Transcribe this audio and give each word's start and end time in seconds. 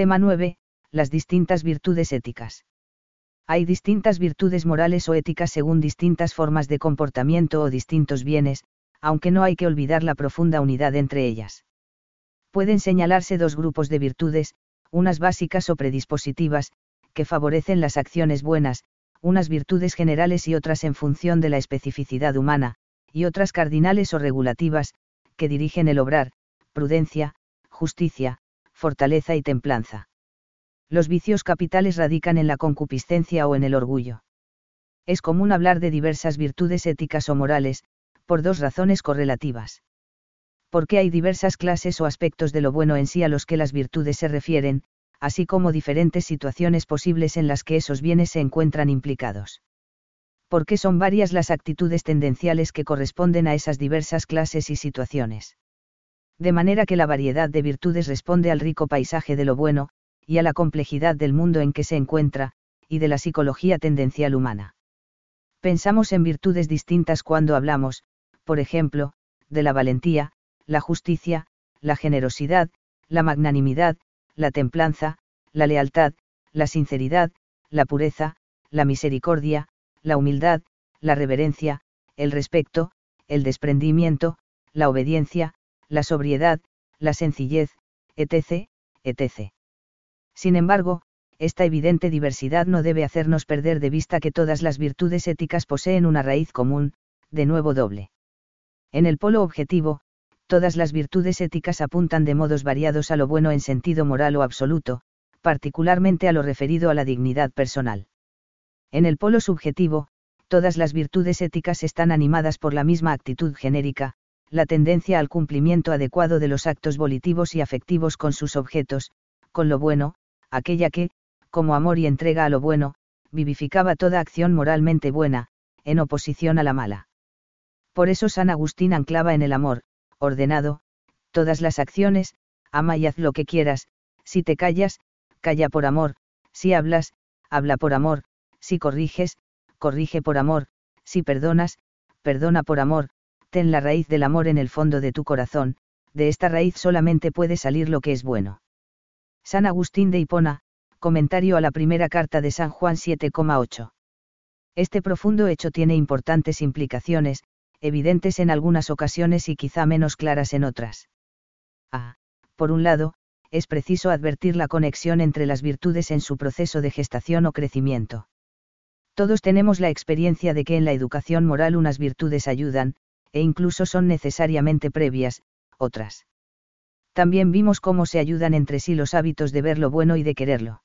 Tema 0.00 0.18
9. 0.18 0.56
Las 0.92 1.10
distintas 1.10 1.62
virtudes 1.62 2.10
éticas. 2.14 2.64
Hay 3.46 3.66
distintas 3.66 4.18
virtudes 4.18 4.64
morales 4.64 5.06
o 5.10 5.12
éticas 5.12 5.50
según 5.50 5.78
distintas 5.82 6.32
formas 6.32 6.68
de 6.68 6.78
comportamiento 6.78 7.60
o 7.60 7.68
distintos 7.68 8.24
bienes, 8.24 8.64
aunque 9.02 9.30
no 9.30 9.42
hay 9.42 9.56
que 9.56 9.66
olvidar 9.66 10.02
la 10.02 10.14
profunda 10.14 10.62
unidad 10.62 10.94
entre 10.94 11.26
ellas. 11.26 11.66
Pueden 12.50 12.80
señalarse 12.80 13.36
dos 13.36 13.56
grupos 13.56 13.90
de 13.90 13.98
virtudes, 13.98 14.54
unas 14.90 15.18
básicas 15.18 15.68
o 15.68 15.76
predispositivas, 15.76 16.72
que 17.12 17.26
favorecen 17.26 17.82
las 17.82 17.98
acciones 17.98 18.42
buenas, 18.42 18.84
unas 19.20 19.50
virtudes 19.50 19.92
generales 19.92 20.48
y 20.48 20.54
otras 20.54 20.82
en 20.84 20.94
función 20.94 21.42
de 21.42 21.50
la 21.50 21.58
especificidad 21.58 22.38
humana, 22.38 22.76
y 23.12 23.26
otras 23.26 23.52
cardinales 23.52 24.14
o 24.14 24.18
regulativas, 24.18 24.94
que 25.36 25.46
dirigen 25.46 25.88
el 25.88 25.98
obrar, 25.98 26.32
prudencia, 26.72 27.34
justicia, 27.68 28.38
fortaleza 28.80 29.36
y 29.36 29.42
templanza. 29.42 30.08
Los 30.88 31.06
vicios 31.06 31.44
capitales 31.44 31.96
radican 31.96 32.38
en 32.38 32.46
la 32.46 32.56
concupiscencia 32.56 33.46
o 33.46 33.54
en 33.54 33.62
el 33.62 33.74
orgullo. 33.74 34.24
Es 35.06 35.20
común 35.22 35.52
hablar 35.52 35.80
de 35.80 35.90
diversas 35.90 36.38
virtudes 36.38 36.86
éticas 36.86 37.28
o 37.28 37.34
morales, 37.34 37.84
por 38.24 38.42
dos 38.42 38.58
razones 38.58 39.02
correlativas. 39.02 39.82
Porque 40.70 40.98
hay 40.98 41.10
diversas 41.10 41.56
clases 41.56 42.00
o 42.00 42.06
aspectos 42.06 42.52
de 42.52 42.62
lo 42.62 42.72
bueno 42.72 42.96
en 42.96 43.06
sí 43.06 43.22
a 43.22 43.28
los 43.28 43.44
que 43.44 43.58
las 43.58 43.72
virtudes 43.72 44.16
se 44.16 44.28
refieren, 44.28 44.82
así 45.20 45.44
como 45.44 45.72
diferentes 45.72 46.24
situaciones 46.24 46.86
posibles 46.86 47.36
en 47.36 47.48
las 47.48 47.64
que 47.64 47.76
esos 47.76 48.00
bienes 48.00 48.30
se 48.30 48.40
encuentran 48.40 48.88
implicados. 48.88 49.60
Porque 50.48 50.78
son 50.78 50.98
varias 50.98 51.32
las 51.32 51.50
actitudes 51.50 52.02
tendenciales 52.02 52.72
que 52.72 52.84
corresponden 52.84 53.46
a 53.46 53.54
esas 53.54 53.78
diversas 53.78 54.26
clases 54.26 54.70
y 54.70 54.76
situaciones. 54.76 55.56
De 56.40 56.52
manera 56.52 56.86
que 56.86 56.96
la 56.96 57.04
variedad 57.04 57.50
de 57.50 57.60
virtudes 57.60 58.06
responde 58.06 58.50
al 58.50 58.60
rico 58.60 58.86
paisaje 58.86 59.36
de 59.36 59.44
lo 59.44 59.56
bueno, 59.56 59.90
y 60.26 60.38
a 60.38 60.42
la 60.42 60.54
complejidad 60.54 61.14
del 61.14 61.34
mundo 61.34 61.60
en 61.60 61.74
que 61.74 61.84
se 61.84 61.96
encuentra, 61.96 62.52
y 62.88 62.98
de 62.98 63.08
la 63.08 63.18
psicología 63.18 63.78
tendencial 63.78 64.34
humana. 64.34 64.74
Pensamos 65.60 66.12
en 66.12 66.22
virtudes 66.22 66.66
distintas 66.66 67.22
cuando 67.22 67.56
hablamos, 67.56 68.04
por 68.44 68.58
ejemplo, 68.58 69.12
de 69.50 69.62
la 69.62 69.74
valentía, 69.74 70.32
la 70.64 70.80
justicia, 70.80 71.46
la 71.82 71.94
generosidad, 71.94 72.70
la 73.06 73.22
magnanimidad, 73.22 73.98
la 74.34 74.50
templanza, 74.50 75.18
la 75.52 75.66
lealtad, 75.66 76.14
la 76.52 76.66
sinceridad, 76.66 77.30
la 77.68 77.84
pureza, 77.84 78.36
la 78.70 78.86
misericordia, 78.86 79.68
la 80.02 80.16
humildad, 80.16 80.62
la 81.00 81.14
reverencia, 81.14 81.82
el 82.16 82.32
respeto, 82.32 82.92
el 83.28 83.42
desprendimiento, 83.42 84.38
la 84.72 84.88
obediencia, 84.88 85.52
la 85.90 86.02
sobriedad, 86.02 86.60
la 86.98 87.12
sencillez, 87.12 87.70
etc., 88.16 88.68
etc. 89.04 89.50
Sin 90.34 90.56
embargo, 90.56 91.02
esta 91.38 91.64
evidente 91.64 92.10
diversidad 92.10 92.66
no 92.66 92.82
debe 92.82 93.04
hacernos 93.04 93.44
perder 93.44 93.80
de 93.80 93.90
vista 93.90 94.20
que 94.20 94.30
todas 94.30 94.62
las 94.62 94.78
virtudes 94.78 95.26
éticas 95.26 95.66
poseen 95.66 96.06
una 96.06 96.22
raíz 96.22 96.52
común, 96.52 96.92
de 97.30 97.44
nuevo 97.44 97.74
doble. 97.74 98.10
En 98.92 99.04
el 99.04 99.18
polo 99.18 99.42
objetivo, 99.42 100.00
todas 100.46 100.76
las 100.76 100.92
virtudes 100.92 101.40
éticas 101.40 101.80
apuntan 101.80 102.24
de 102.24 102.34
modos 102.34 102.62
variados 102.62 103.10
a 103.10 103.16
lo 103.16 103.26
bueno 103.26 103.50
en 103.50 103.60
sentido 103.60 104.04
moral 104.04 104.36
o 104.36 104.42
absoluto, 104.42 105.00
particularmente 105.40 106.28
a 106.28 106.32
lo 106.32 106.42
referido 106.42 106.90
a 106.90 106.94
la 106.94 107.04
dignidad 107.04 107.50
personal. 107.50 108.06
En 108.92 109.06
el 109.06 109.16
polo 109.16 109.40
subjetivo, 109.40 110.08
todas 110.48 110.76
las 110.76 110.92
virtudes 110.92 111.40
éticas 111.40 111.82
están 111.82 112.12
animadas 112.12 112.58
por 112.58 112.74
la 112.74 112.84
misma 112.84 113.12
actitud 113.12 113.54
genérica, 113.54 114.14
la 114.50 114.66
tendencia 114.66 115.20
al 115.20 115.28
cumplimiento 115.28 115.92
adecuado 115.92 116.40
de 116.40 116.48
los 116.48 116.66
actos 116.66 116.96
volitivos 116.96 117.54
y 117.54 117.60
afectivos 117.60 118.16
con 118.16 118.32
sus 118.32 118.56
objetos, 118.56 119.12
con 119.52 119.68
lo 119.68 119.78
bueno, 119.78 120.14
aquella 120.50 120.90
que, 120.90 121.10
como 121.50 121.74
amor 121.74 121.98
y 121.98 122.06
entrega 122.06 122.44
a 122.44 122.48
lo 122.48 122.60
bueno, 122.60 122.94
vivificaba 123.30 123.94
toda 123.94 124.18
acción 124.18 124.52
moralmente 124.52 125.12
buena, 125.12 125.46
en 125.84 126.00
oposición 126.00 126.58
a 126.58 126.64
la 126.64 126.72
mala. 126.72 127.08
Por 127.92 128.08
eso 128.08 128.28
San 128.28 128.50
Agustín 128.50 128.92
anclaba 128.92 129.34
en 129.34 129.42
el 129.42 129.52
amor, 129.52 129.82
ordenado, 130.18 130.80
todas 131.30 131.60
las 131.60 131.78
acciones, 131.78 132.34
ama 132.72 132.96
y 132.96 133.06
haz 133.06 133.18
lo 133.18 133.32
que 133.32 133.44
quieras, 133.44 133.86
si 134.24 134.42
te 134.42 134.56
callas, 134.56 134.98
calla 135.40 135.68
por 135.68 135.86
amor, 135.86 136.14
si 136.52 136.74
hablas, 136.74 137.12
habla 137.50 137.76
por 137.76 137.94
amor, 137.94 138.22
si 138.58 138.78
corriges, 138.78 139.36
corrige 139.78 140.22
por 140.22 140.38
amor, 140.38 140.66
si 141.04 141.22
perdonas, 141.22 141.78
perdona 142.22 142.62
por 142.62 142.80
amor, 142.80 143.08
ten 143.50 143.70
la 143.70 143.80
raíz 143.80 144.08
del 144.08 144.22
amor 144.22 144.48
en 144.48 144.58
el 144.58 144.68
fondo 144.68 145.00
de 145.00 145.12
tu 145.12 145.24
corazón, 145.24 145.76
de 146.14 146.28
esta 146.28 146.48
raíz 146.48 146.76
solamente 146.76 147.32
puede 147.32 147.56
salir 147.56 147.88
lo 147.88 148.00
que 148.00 148.12
es 148.12 148.22
bueno. 148.22 148.62
San 149.44 149.66
Agustín 149.66 150.10
de 150.10 150.18
Hipona, 150.18 150.60
comentario 150.98 151.56
a 151.56 151.60
la 151.60 151.70
primera 151.70 152.08
carta 152.08 152.40
de 152.40 152.50
San 152.50 152.70
Juan 152.70 152.96
7,8. 152.96 153.92
Este 154.76 155.02
profundo 155.02 155.46
hecho 155.48 155.70
tiene 155.70 155.96
importantes 155.96 156.62
implicaciones, 156.62 157.42
evidentes 157.80 158.38
en 158.38 158.50
algunas 158.50 158.90
ocasiones 158.90 159.48
y 159.48 159.56
quizá 159.56 159.86
menos 159.86 160.16
claras 160.16 160.52
en 160.52 160.64
otras. 160.64 161.08
A. 161.90 162.16
Por 162.56 162.70
un 162.70 162.82
lado, 162.82 163.14
es 163.50 163.66
preciso 163.66 164.10
advertir 164.10 164.54
la 164.54 164.68
conexión 164.68 165.20
entre 165.20 165.46
las 165.46 165.62
virtudes 165.62 166.10
en 166.10 166.20
su 166.20 166.36
proceso 166.36 166.80
de 166.82 166.90
gestación 166.90 167.46
o 167.46 167.52
crecimiento. 167.52 168.28
Todos 169.14 169.40
tenemos 169.40 169.80
la 169.80 169.90
experiencia 169.90 170.54
de 170.54 170.64
que 170.64 170.76
en 170.76 170.84
la 170.84 170.92
educación 170.92 171.46
moral 171.46 171.74
unas 171.74 171.98
virtudes 171.98 172.46
ayudan, 172.46 172.94
e 173.32 173.40
incluso 173.40 173.86
son 173.86 174.08
necesariamente 174.08 174.90
previas, 174.90 175.42
otras. 175.78 176.26
También 177.12 177.50
vimos 177.50 177.80
cómo 177.80 178.06
se 178.06 178.18
ayudan 178.18 178.54
entre 178.54 178.80
sí 178.80 178.94
los 178.94 179.14
hábitos 179.14 179.52
de 179.52 179.62
ver 179.62 179.78
lo 179.78 179.90
bueno 179.90 180.16
y 180.16 180.22
de 180.22 180.34
quererlo. 180.34 180.82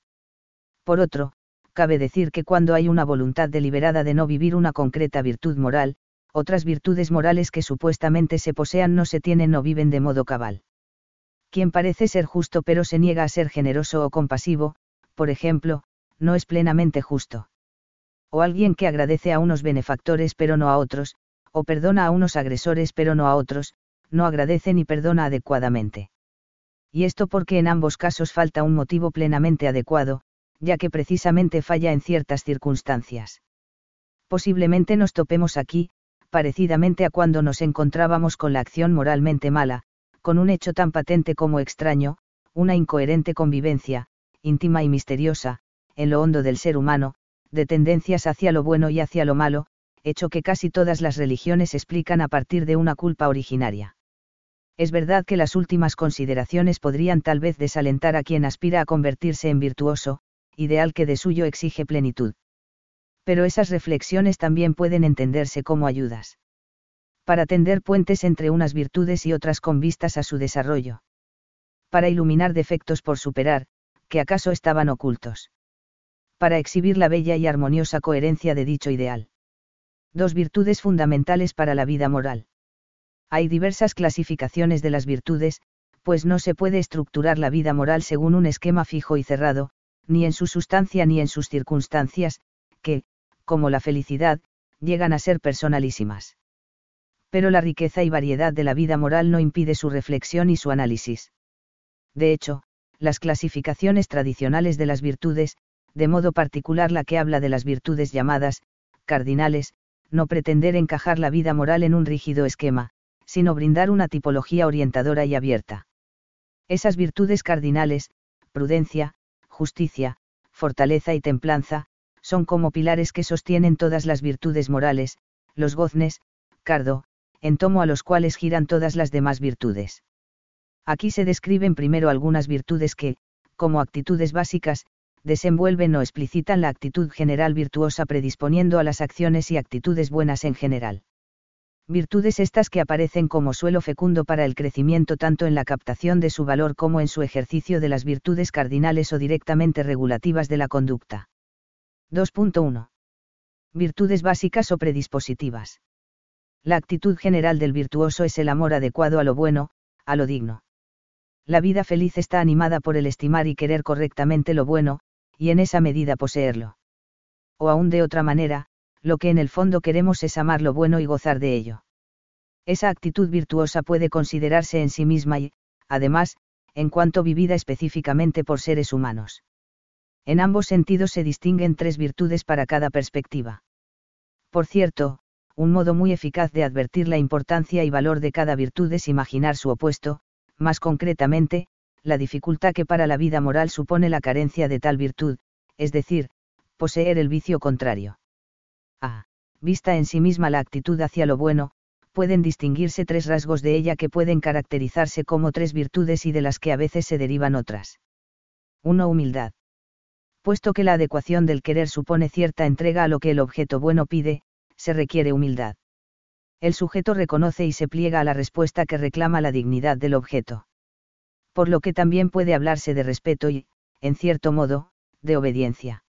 Por 0.84 1.00
otro, 1.00 1.34
cabe 1.74 1.98
decir 1.98 2.32
que 2.32 2.44
cuando 2.44 2.74
hay 2.74 2.88
una 2.88 3.06
voluntad 3.06 3.50
deliberada 3.50 4.04
de 4.04 4.14
no 4.14 4.28
vivir 4.28 4.56
una 4.56 4.72
concreta 4.72 5.22
virtud 5.22 5.58
moral, 5.58 5.96
otras 6.34 6.66
virtudes 6.66 7.12
morales 7.12 7.52
que 7.52 7.62
supuestamente 7.62 8.40
se 8.40 8.54
posean 8.54 8.96
no 8.96 9.06
se 9.06 9.22
tienen 9.22 9.56
o 9.56 9.62
viven 9.62 9.90
de 9.90 10.00
modo 10.00 10.26
cabal. 10.26 10.64
Quien 11.50 11.72
parece 11.72 12.08
ser 12.08 12.26
justo 12.26 12.62
pero 12.62 12.84
se 12.84 13.00
niega 13.00 13.24
a 13.24 13.30
ser 13.30 13.50
generoso 13.50 14.06
o 14.06 14.10
compasivo, 14.10 14.76
por 15.16 15.30
ejemplo, 15.30 15.84
no 16.20 16.36
es 16.36 16.46
plenamente 16.46 17.02
justo. 17.02 17.50
O 18.30 18.42
alguien 18.42 18.76
que 18.76 18.88
agradece 18.88 19.32
a 19.32 19.40
unos 19.40 19.64
benefactores 19.64 20.36
pero 20.36 20.58
no 20.58 20.70
a 20.70 20.78
otros, 20.78 21.16
o 21.56 21.64
perdona 21.64 22.06
a 22.06 22.12
unos 22.12 22.36
agresores 22.36 22.92
pero 22.92 23.16
no 23.16 23.28
a 23.28 23.36
otros, 23.36 23.76
no 24.12 24.26
agradece 24.26 24.74
ni 24.74 24.84
perdona 24.84 25.24
adecuadamente. 25.26 26.10
Y 26.92 27.06
esto 27.06 27.28
porque 27.28 27.60
en 27.60 27.70
ambos 27.70 27.96
casos 27.96 28.34
falta 28.34 28.62
un 28.62 28.76
motivo 28.76 29.10
plenamente 29.12 29.70
adecuado, 29.70 30.20
ya 30.60 30.76
que 30.76 30.90
precisamente 30.90 31.62
falla 31.62 31.94
en 31.94 32.02
ciertas 32.02 32.44
circunstancias. 32.44 33.42
Posiblemente 34.28 34.98
nos 34.98 35.14
topemos 35.14 35.56
aquí, 35.56 35.90
parecidamente 36.30 37.06
a 37.06 37.10
cuando 37.10 37.42
nos 37.42 37.62
encontrábamos 37.62 38.36
con 38.36 38.52
la 38.52 38.60
acción 38.60 38.92
moralmente 38.92 39.50
mala, 39.50 39.84
con 40.22 40.40
un 40.40 40.50
hecho 40.50 40.74
tan 40.74 40.92
patente 40.92 41.36
como 41.36 41.62
extraño, 41.62 42.18
una 42.54 42.76
incoherente 42.76 43.34
convivencia, 43.34 44.08
íntima 44.42 44.84
y 44.84 44.90
misteriosa, 44.90 45.60
en 45.96 46.10
lo 46.10 46.22
hondo 46.22 46.44
del 46.44 46.58
ser 46.58 46.76
humano, 46.76 47.14
de 47.50 47.66
tendencias 47.66 48.28
hacia 48.28 48.52
lo 48.52 48.62
bueno 48.62 48.90
y 48.90 49.00
hacia 49.00 49.24
lo 49.24 49.36
malo, 49.36 49.68
hecho 50.06 50.30
que 50.30 50.42
casi 50.42 50.70
todas 50.70 51.02
las 51.02 51.18
religiones 51.18 51.74
explican 51.74 52.22
a 52.22 52.30
partir 52.30 52.66
de 52.66 52.78
una 52.78 52.96
culpa 52.96 53.28
originaria. 53.28 53.98
Es 54.78 54.92
verdad 54.92 55.26
que 55.26 55.36
las 55.36 55.58
últimas 55.58 55.98
consideraciones 55.98 56.80
podrían 56.80 57.22
tal 57.22 57.42
vez 57.42 57.58
desalentar 57.58 58.16
a 58.16 58.24
quien 58.24 58.46
aspira 58.46 58.80
a 58.80 58.86
convertirse 58.86 59.50
en 59.50 59.60
virtuoso, 59.60 60.20
ideal 60.56 60.94
que 60.94 61.06
de 61.06 61.18
suyo 61.18 61.44
exige 61.44 61.86
plenitud 61.86 62.34
pero 63.26 63.44
esas 63.44 63.70
reflexiones 63.70 64.38
también 64.38 64.76
pueden 64.76 65.04
entenderse 65.04 65.64
como 65.64 65.88
ayudas. 65.88 66.38
Para 67.26 67.48
tender 67.48 67.82
puentes 67.82 68.24
entre 68.24 68.52
unas 68.52 68.74
virtudes 68.74 69.26
y 69.26 69.34
otras 69.34 69.60
con 69.60 69.80
vistas 69.80 70.16
a 70.18 70.24
su 70.24 70.38
desarrollo. 70.38 71.02
Para 71.90 72.08
iluminar 72.08 72.54
defectos 72.54 73.02
por 73.02 73.18
superar, 73.18 73.66
que 74.10 74.20
acaso 74.20 74.52
estaban 74.52 74.90
ocultos. 74.90 75.50
Para 76.38 76.60
exhibir 76.60 76.98
la 76.98 77.08
bella 77.08 77.36
y 77.36 77.48
armoniosa 77.48 78.00
coherencia 78.00 78.54
de 78.54 78.66
dicho 78.66 78.92
ideal. 78.92 79.28
Dos 80.16 80.34
virtudes 80.34 80.82
fundamentales 80.82 81.54
para 81.54 81.76
la 81.76 81.84
vida 81.84 82.08
moral. 82.08 82.46
Hay 83.30 83.50
diversas 83.50 83.94
clasificaciones 83.94 84.82
de 84.82 84.90
las 84.90 85.06
virtudes, 85.06 85.60
pues 86.04 86.26
no 86.26 86.40
se 86.40 86.56
puede 86.56 86.80
estructurar 86.80 87.38
la 87.38 87.50
vida 87.50 87.74
moral 87.74 88.02
según 88.02 88.34
un 88.34 88.46
esquema 88.46 88.86
fijo 88.86 89.18
y 89.18 89.24
cerrado, 89.24 89.72
ni 90.08 90.24
en 90.24 90.32
su 90.32 90.48
sustancia 90.48 91.06
ni 91.06 91.20
en 91.20 91.28
sus 91.28 91.50
circunstancias, 91.50 92.40
que, 92.82 93.04
como 93.44 93.70
la 93.70 93.82
felicidad, 93.82 94.40
llegan 94.80 95.12
a 95.12 95.20
ser 95.20 95.42
personalísimas. 95.42 96.38
Pero 97.30 97.50
la 97.50 97.60
riqueza 97.60 98.02
y 98.02 98.10
variedad 98.10 98.54
de 98.54 98.64
la 98.64 98.74
vida 98.74 98.96
moral 98.96 99.32
no 99.32 99.42
impide 99.42 99.76
su 99.76 99.90
reflexión 99.90 100.50
y 100.50 100.56
su 100.56 100.72
análisis. 100.72 101.34
De 102.14 102.32
hecho, 102.32 102.64
las 103.00 103.20
clasificaciones 103.20 104.08
tradicionales 104.08 104.78
de 104.78 104.86
las 104.86 105.02
virtudes, 105.02 105.58
de 105.94 106.08
modo 106.08 106.32
particular 106.32 106.94
la 106.94 107.04
que 107.04 107.18
habla 107.18 107.42
de 107.42 107.50
las 107.50 107.66
virtudes 107.66 108.14
llamadas, 108.14 108.62
cardinales, 109.04 109.74
no 110.12 110.28
pretender 110.28 110.76
encajar 110.76 111.20
la 111.20 111.30
vida 111.30 111.54
moral 111.54 111.84
en 111.84 111.94
un 111.94 112.06
rígido 112.06 112.46
esquema, 112.46 112.92
sino 113.26 113.56
brindar 113.56 113.90
una 113.90 114.08
tipología 114.08 114.68
orientadora 114.68 115.26
y 115.26 115.36
abierta. 115.36 115.88
Esas 116.68 116.96
virtudes 116.96 117.44
cardinales, 117.44 118.10
prudencia, 118.52 119.14
justicia, 119.48 120.18
fortaleza 120.52 121.14
y 121.14 121.22
templanza, 121.22 121.86
son 122.22 122.46
como 122.46 122.72
pilares 122.72 123.12
que 123.12 123.24
sostienen 123.24 123.76
todas 123.76 124.06
las 124.06 124.22
virtudes 124.22 124.70
morales, 124.70 125.18
los 125.54 125.76
goznes, 125.76 126.22
cardo, 126.64 127.04
en 127.42 127.58
tomo 127.58 127.82
a 127.82 127.86
los 127.86 128.02
cuales 128.02 128.36
giran 128.36 128.66
todas 128.66 128.96
las 128.96 129.12
demás 129.12 129.40
virtudes. 129.40 130.04
Aquí 130.86 131.12
se 131.12 131.26
describen 131.26 131.76
primero 131.76 132.10
algunas 132.10 132.48
virtudes 132.48 132.96
que, 132.96 133.18
como 133.56 133.82
actitudes 133.82 134.34
básicas, 134.34 134.86
desenvuelven 135.26 135.96
o 135.96 136.02
explicitan 136.02 136.62
la 136.62 136.70
actitud 136.70 137.10
general 137.10 137.54
virtuosa 137.54 138.06
predisponiendo 138.06 138.78
a 138.80 138.84
las 138.84 139.02
acciones 139.02 139.50
y 139.50 139.58
actitudes 139.58 140.12
buenas 140.12 140.46
en 140.46 140.54
general. 140.54 141.02
Virtudes 141.88 142.40
estas 142.40 142.70
que 142.70 142.80
aparecen 142.80 143.28
como 143.28 143.54
suelo 143.54 143.82
fecundo 143.82 144.24
para 144.24 144.46
el 144.46 144.56
crecimiento 144.56 145.18
tanto 145.18 145.46
en 145.46 145.56
la 145.56 145.66
captación 145.66 146.20
de 146.20 146.30
su 146.30 146.46
valor 146.46 146.76
como 146.76 147.02
en 147.02 147.08
su 147.08 147.22
ejercicio 147.22 147.80
de 147.80 147.90
las 147.90 148.06
virtudes 148.06 148.52
cardinales 148.52 149.14
o 149.14 149.20
directamente 149.20 149.84
regulativas 149.84 150.48
de 150.48 150.58
la 150.58 150.68
conducta. 150.68 151.28
2.1. 152.12 152.90
Virtudes 153.74 154.22
básicas 154.22 154.72
o 154.72 154.78
predispositivas. 154.78 155.82
La 156.64 156.76
actitud 156.76 157.18
general 157.18 157.60
del 157.60 157.74
virtuoso 157.74 158.24
es 158.24 158.38
el 158.38 158.50
amor 158.50 158.74
adecuado 158.74 159.20
a 159.20 159.24
lo 159.24 159.36
bueno, 159.36 159.70
a 160.06 160.16
lo 160.16 160.26
digno. 160.26 160.64
La 161.46 161.62
vida 161.62 161.84
feliz 161.84 162.18
está 162.18 162.40
animada 162.40 162.80
por 162.80 162.98
el 162.98 163.06
estimar 163.06 163.46
y 163.46 163.54
querer 163.54 163.84
correctamente 163.84 164.56
lo 164.56 164.66
bueno, 164.66 165.00
y 165.38 165.50
en 165.50 165.60
esa 165.60 165.82
medida 165.82 166.16
poseerlo. 166.16 166.78
O 167.58 167.70
aún 167.70 167.90
de 167.90 168.02
otra 168.02 168.24
manera, 168.24 168.68
lo 169.02 169.18
que 169.18 169.30
en 169.30 169.38
el 169.38 169.50
fondo 169.50 169.82
queremos 169.82 170.24
es 170.24 170.38
amar 170.38 170.62
lo 170.62 170.74
bueno 170.74 171.00
y 171.00 171.06
gozar 171.06 171.40
de 171.40 171.56
ello. 171.56 171.84
Esa 172.66 172.90
actitud 172.90 173.30
virtuosa 173.30 173.84
puede 173.84 174.10
considerarse 174.10 174.82
en 174.82 174.90
sí 174.90 175.06
misma 175.06 175.40
y, 175.40 175.52
además, 175.88 176.38
en 176.74 176.90
cuanto 176.90 177.24
vivida 177.24 177.56
específicamente 177.56 178.44
por 178.44 178.60
seres 178.60 178.92
humanos. 178.92 179.44
En 180.26 180.40
ambos 180.40 180.66
sentidos 180.66 181.12
se 181.12 181.24
distinguen 181.24 181.76
tres 181.76 181.98
virtudes 181.98 182.44
para 182.44 182.66
cada 182.66 182.90
perspectiva. 182.90 183.64
Por 184.50 184.66
cierto, 184.66 185.20
un 185.56 185.72
modo 185.72 185.94
muy 185.94 186.12
eficaz 186.12 186.52
de 186.52 186.64
advertir 186.64 187.08
la 187.08 187.18
importancia 187.18 187.84
y 187.84 187.90
valor 187.90 188.20
de 188.20 188.32
cada 188.32 188.56
virtud 188.56 188.92
es 188.92 189.08
imaginar 189.08 189.56
su 189.56 189.70
opuesto, 189.70 190.20
más 190.58 190.80
concretamente, 190.80 191.68
la 192.06 192.18
dificultad 192.18 192.74
que 192.74 192.86
para 192.86 193.08
la 193.08 193.18
vida 193.18 193.42
moral 193.42 193.70
supone 193.70 194.10
la 194.10 194.22
carencia 194.22 194.68
de 194.68 194.80
tal 194.80 194.96
virtud, 194.96 195.38
es 195.78 195.92
decir, 195.92 196.30
poseer 196.78 197.18
el 197.18 197.30
vicio 197.30 197.60
contrario. 197.60 198.20
A. 199.02 199.26
Vista 199.60 199.96
en 199.96 200.06
sí 200.06 200.22
misma 200.22 200.50
la 200.50 200.60
actitud 200.60 201.02
hacia 201.02 201.26
lo 201.26 201.38
bueno, 201.38 201.72
pueden 202.12 202.42
distinguirse 202.42 203.06
tres 203.06 203.26
rasgos 203.26 203.62
de 203.62 203.76
ella 203.76 203.96
que 203.96 204.10
pueden 204.10 204.40
caracterizarse 204.40 205.24
como 205.24 205.52
tres 205.52 205.74
virtudes 205.74 206.26
y 206.26 206.32
de 206.32 206.42
las 206.42 206.60
que 206.60 206.72
a 206.72 206.78
veces 206.78 207.06
se 207.08 207.18
derivan 207.18 207.56
otras. 207.56 208.00
1. 208.84 209.08
Humildad. 209.08 209.52
Puesto 210.44 210.74
que 210.74 210.84
la 210.84 210.94
adecuación 210.94 211.48
del 211.48 211.64
querer 211.64 211.90
supone 211.90 212.30
cierta 212.30 212.68
entrega 212.68 213.04
a 213.04 213.08
lo 213.08 213.20
que 213.20 213.32
el 213.32 213.40
objeto 213.40 213.80
bueno 213.80 214.06
pide, 214.06 214.44
se 214.78 214.94
requiere 214.94 215.34
humildad. 215.34 215.76
El 216.62 216.76
sujeto 216.76 217.16
reconoce 217.16 217.66
y 217.66 217.72
se 217.72 217.88
pliega 217.88 218.20
a 218.20 218.24
la 218.24 218.34
respuesta 218.34 218.86
que 218.86 218.98
reclama 218.98 219.42
la 219.42 219.52
dignidad 219.52 219.98
del 219.98 220.14
objeto. 220.14 220.68
Por 221.56 221.70
lo 221.70 221.80
que 221.80 221.94
también 221.94 222.30
puede 222.32 222.54
hablarse 222.54 222.94
de 222.94 223.02
respeto 223.02 223.50
y, 223.50 223.66
en 224.02 224.16
cierto 224.16 224.52
modo, 224.52 224.90
de 225.22 225.38
obediencia. 225.38 226.04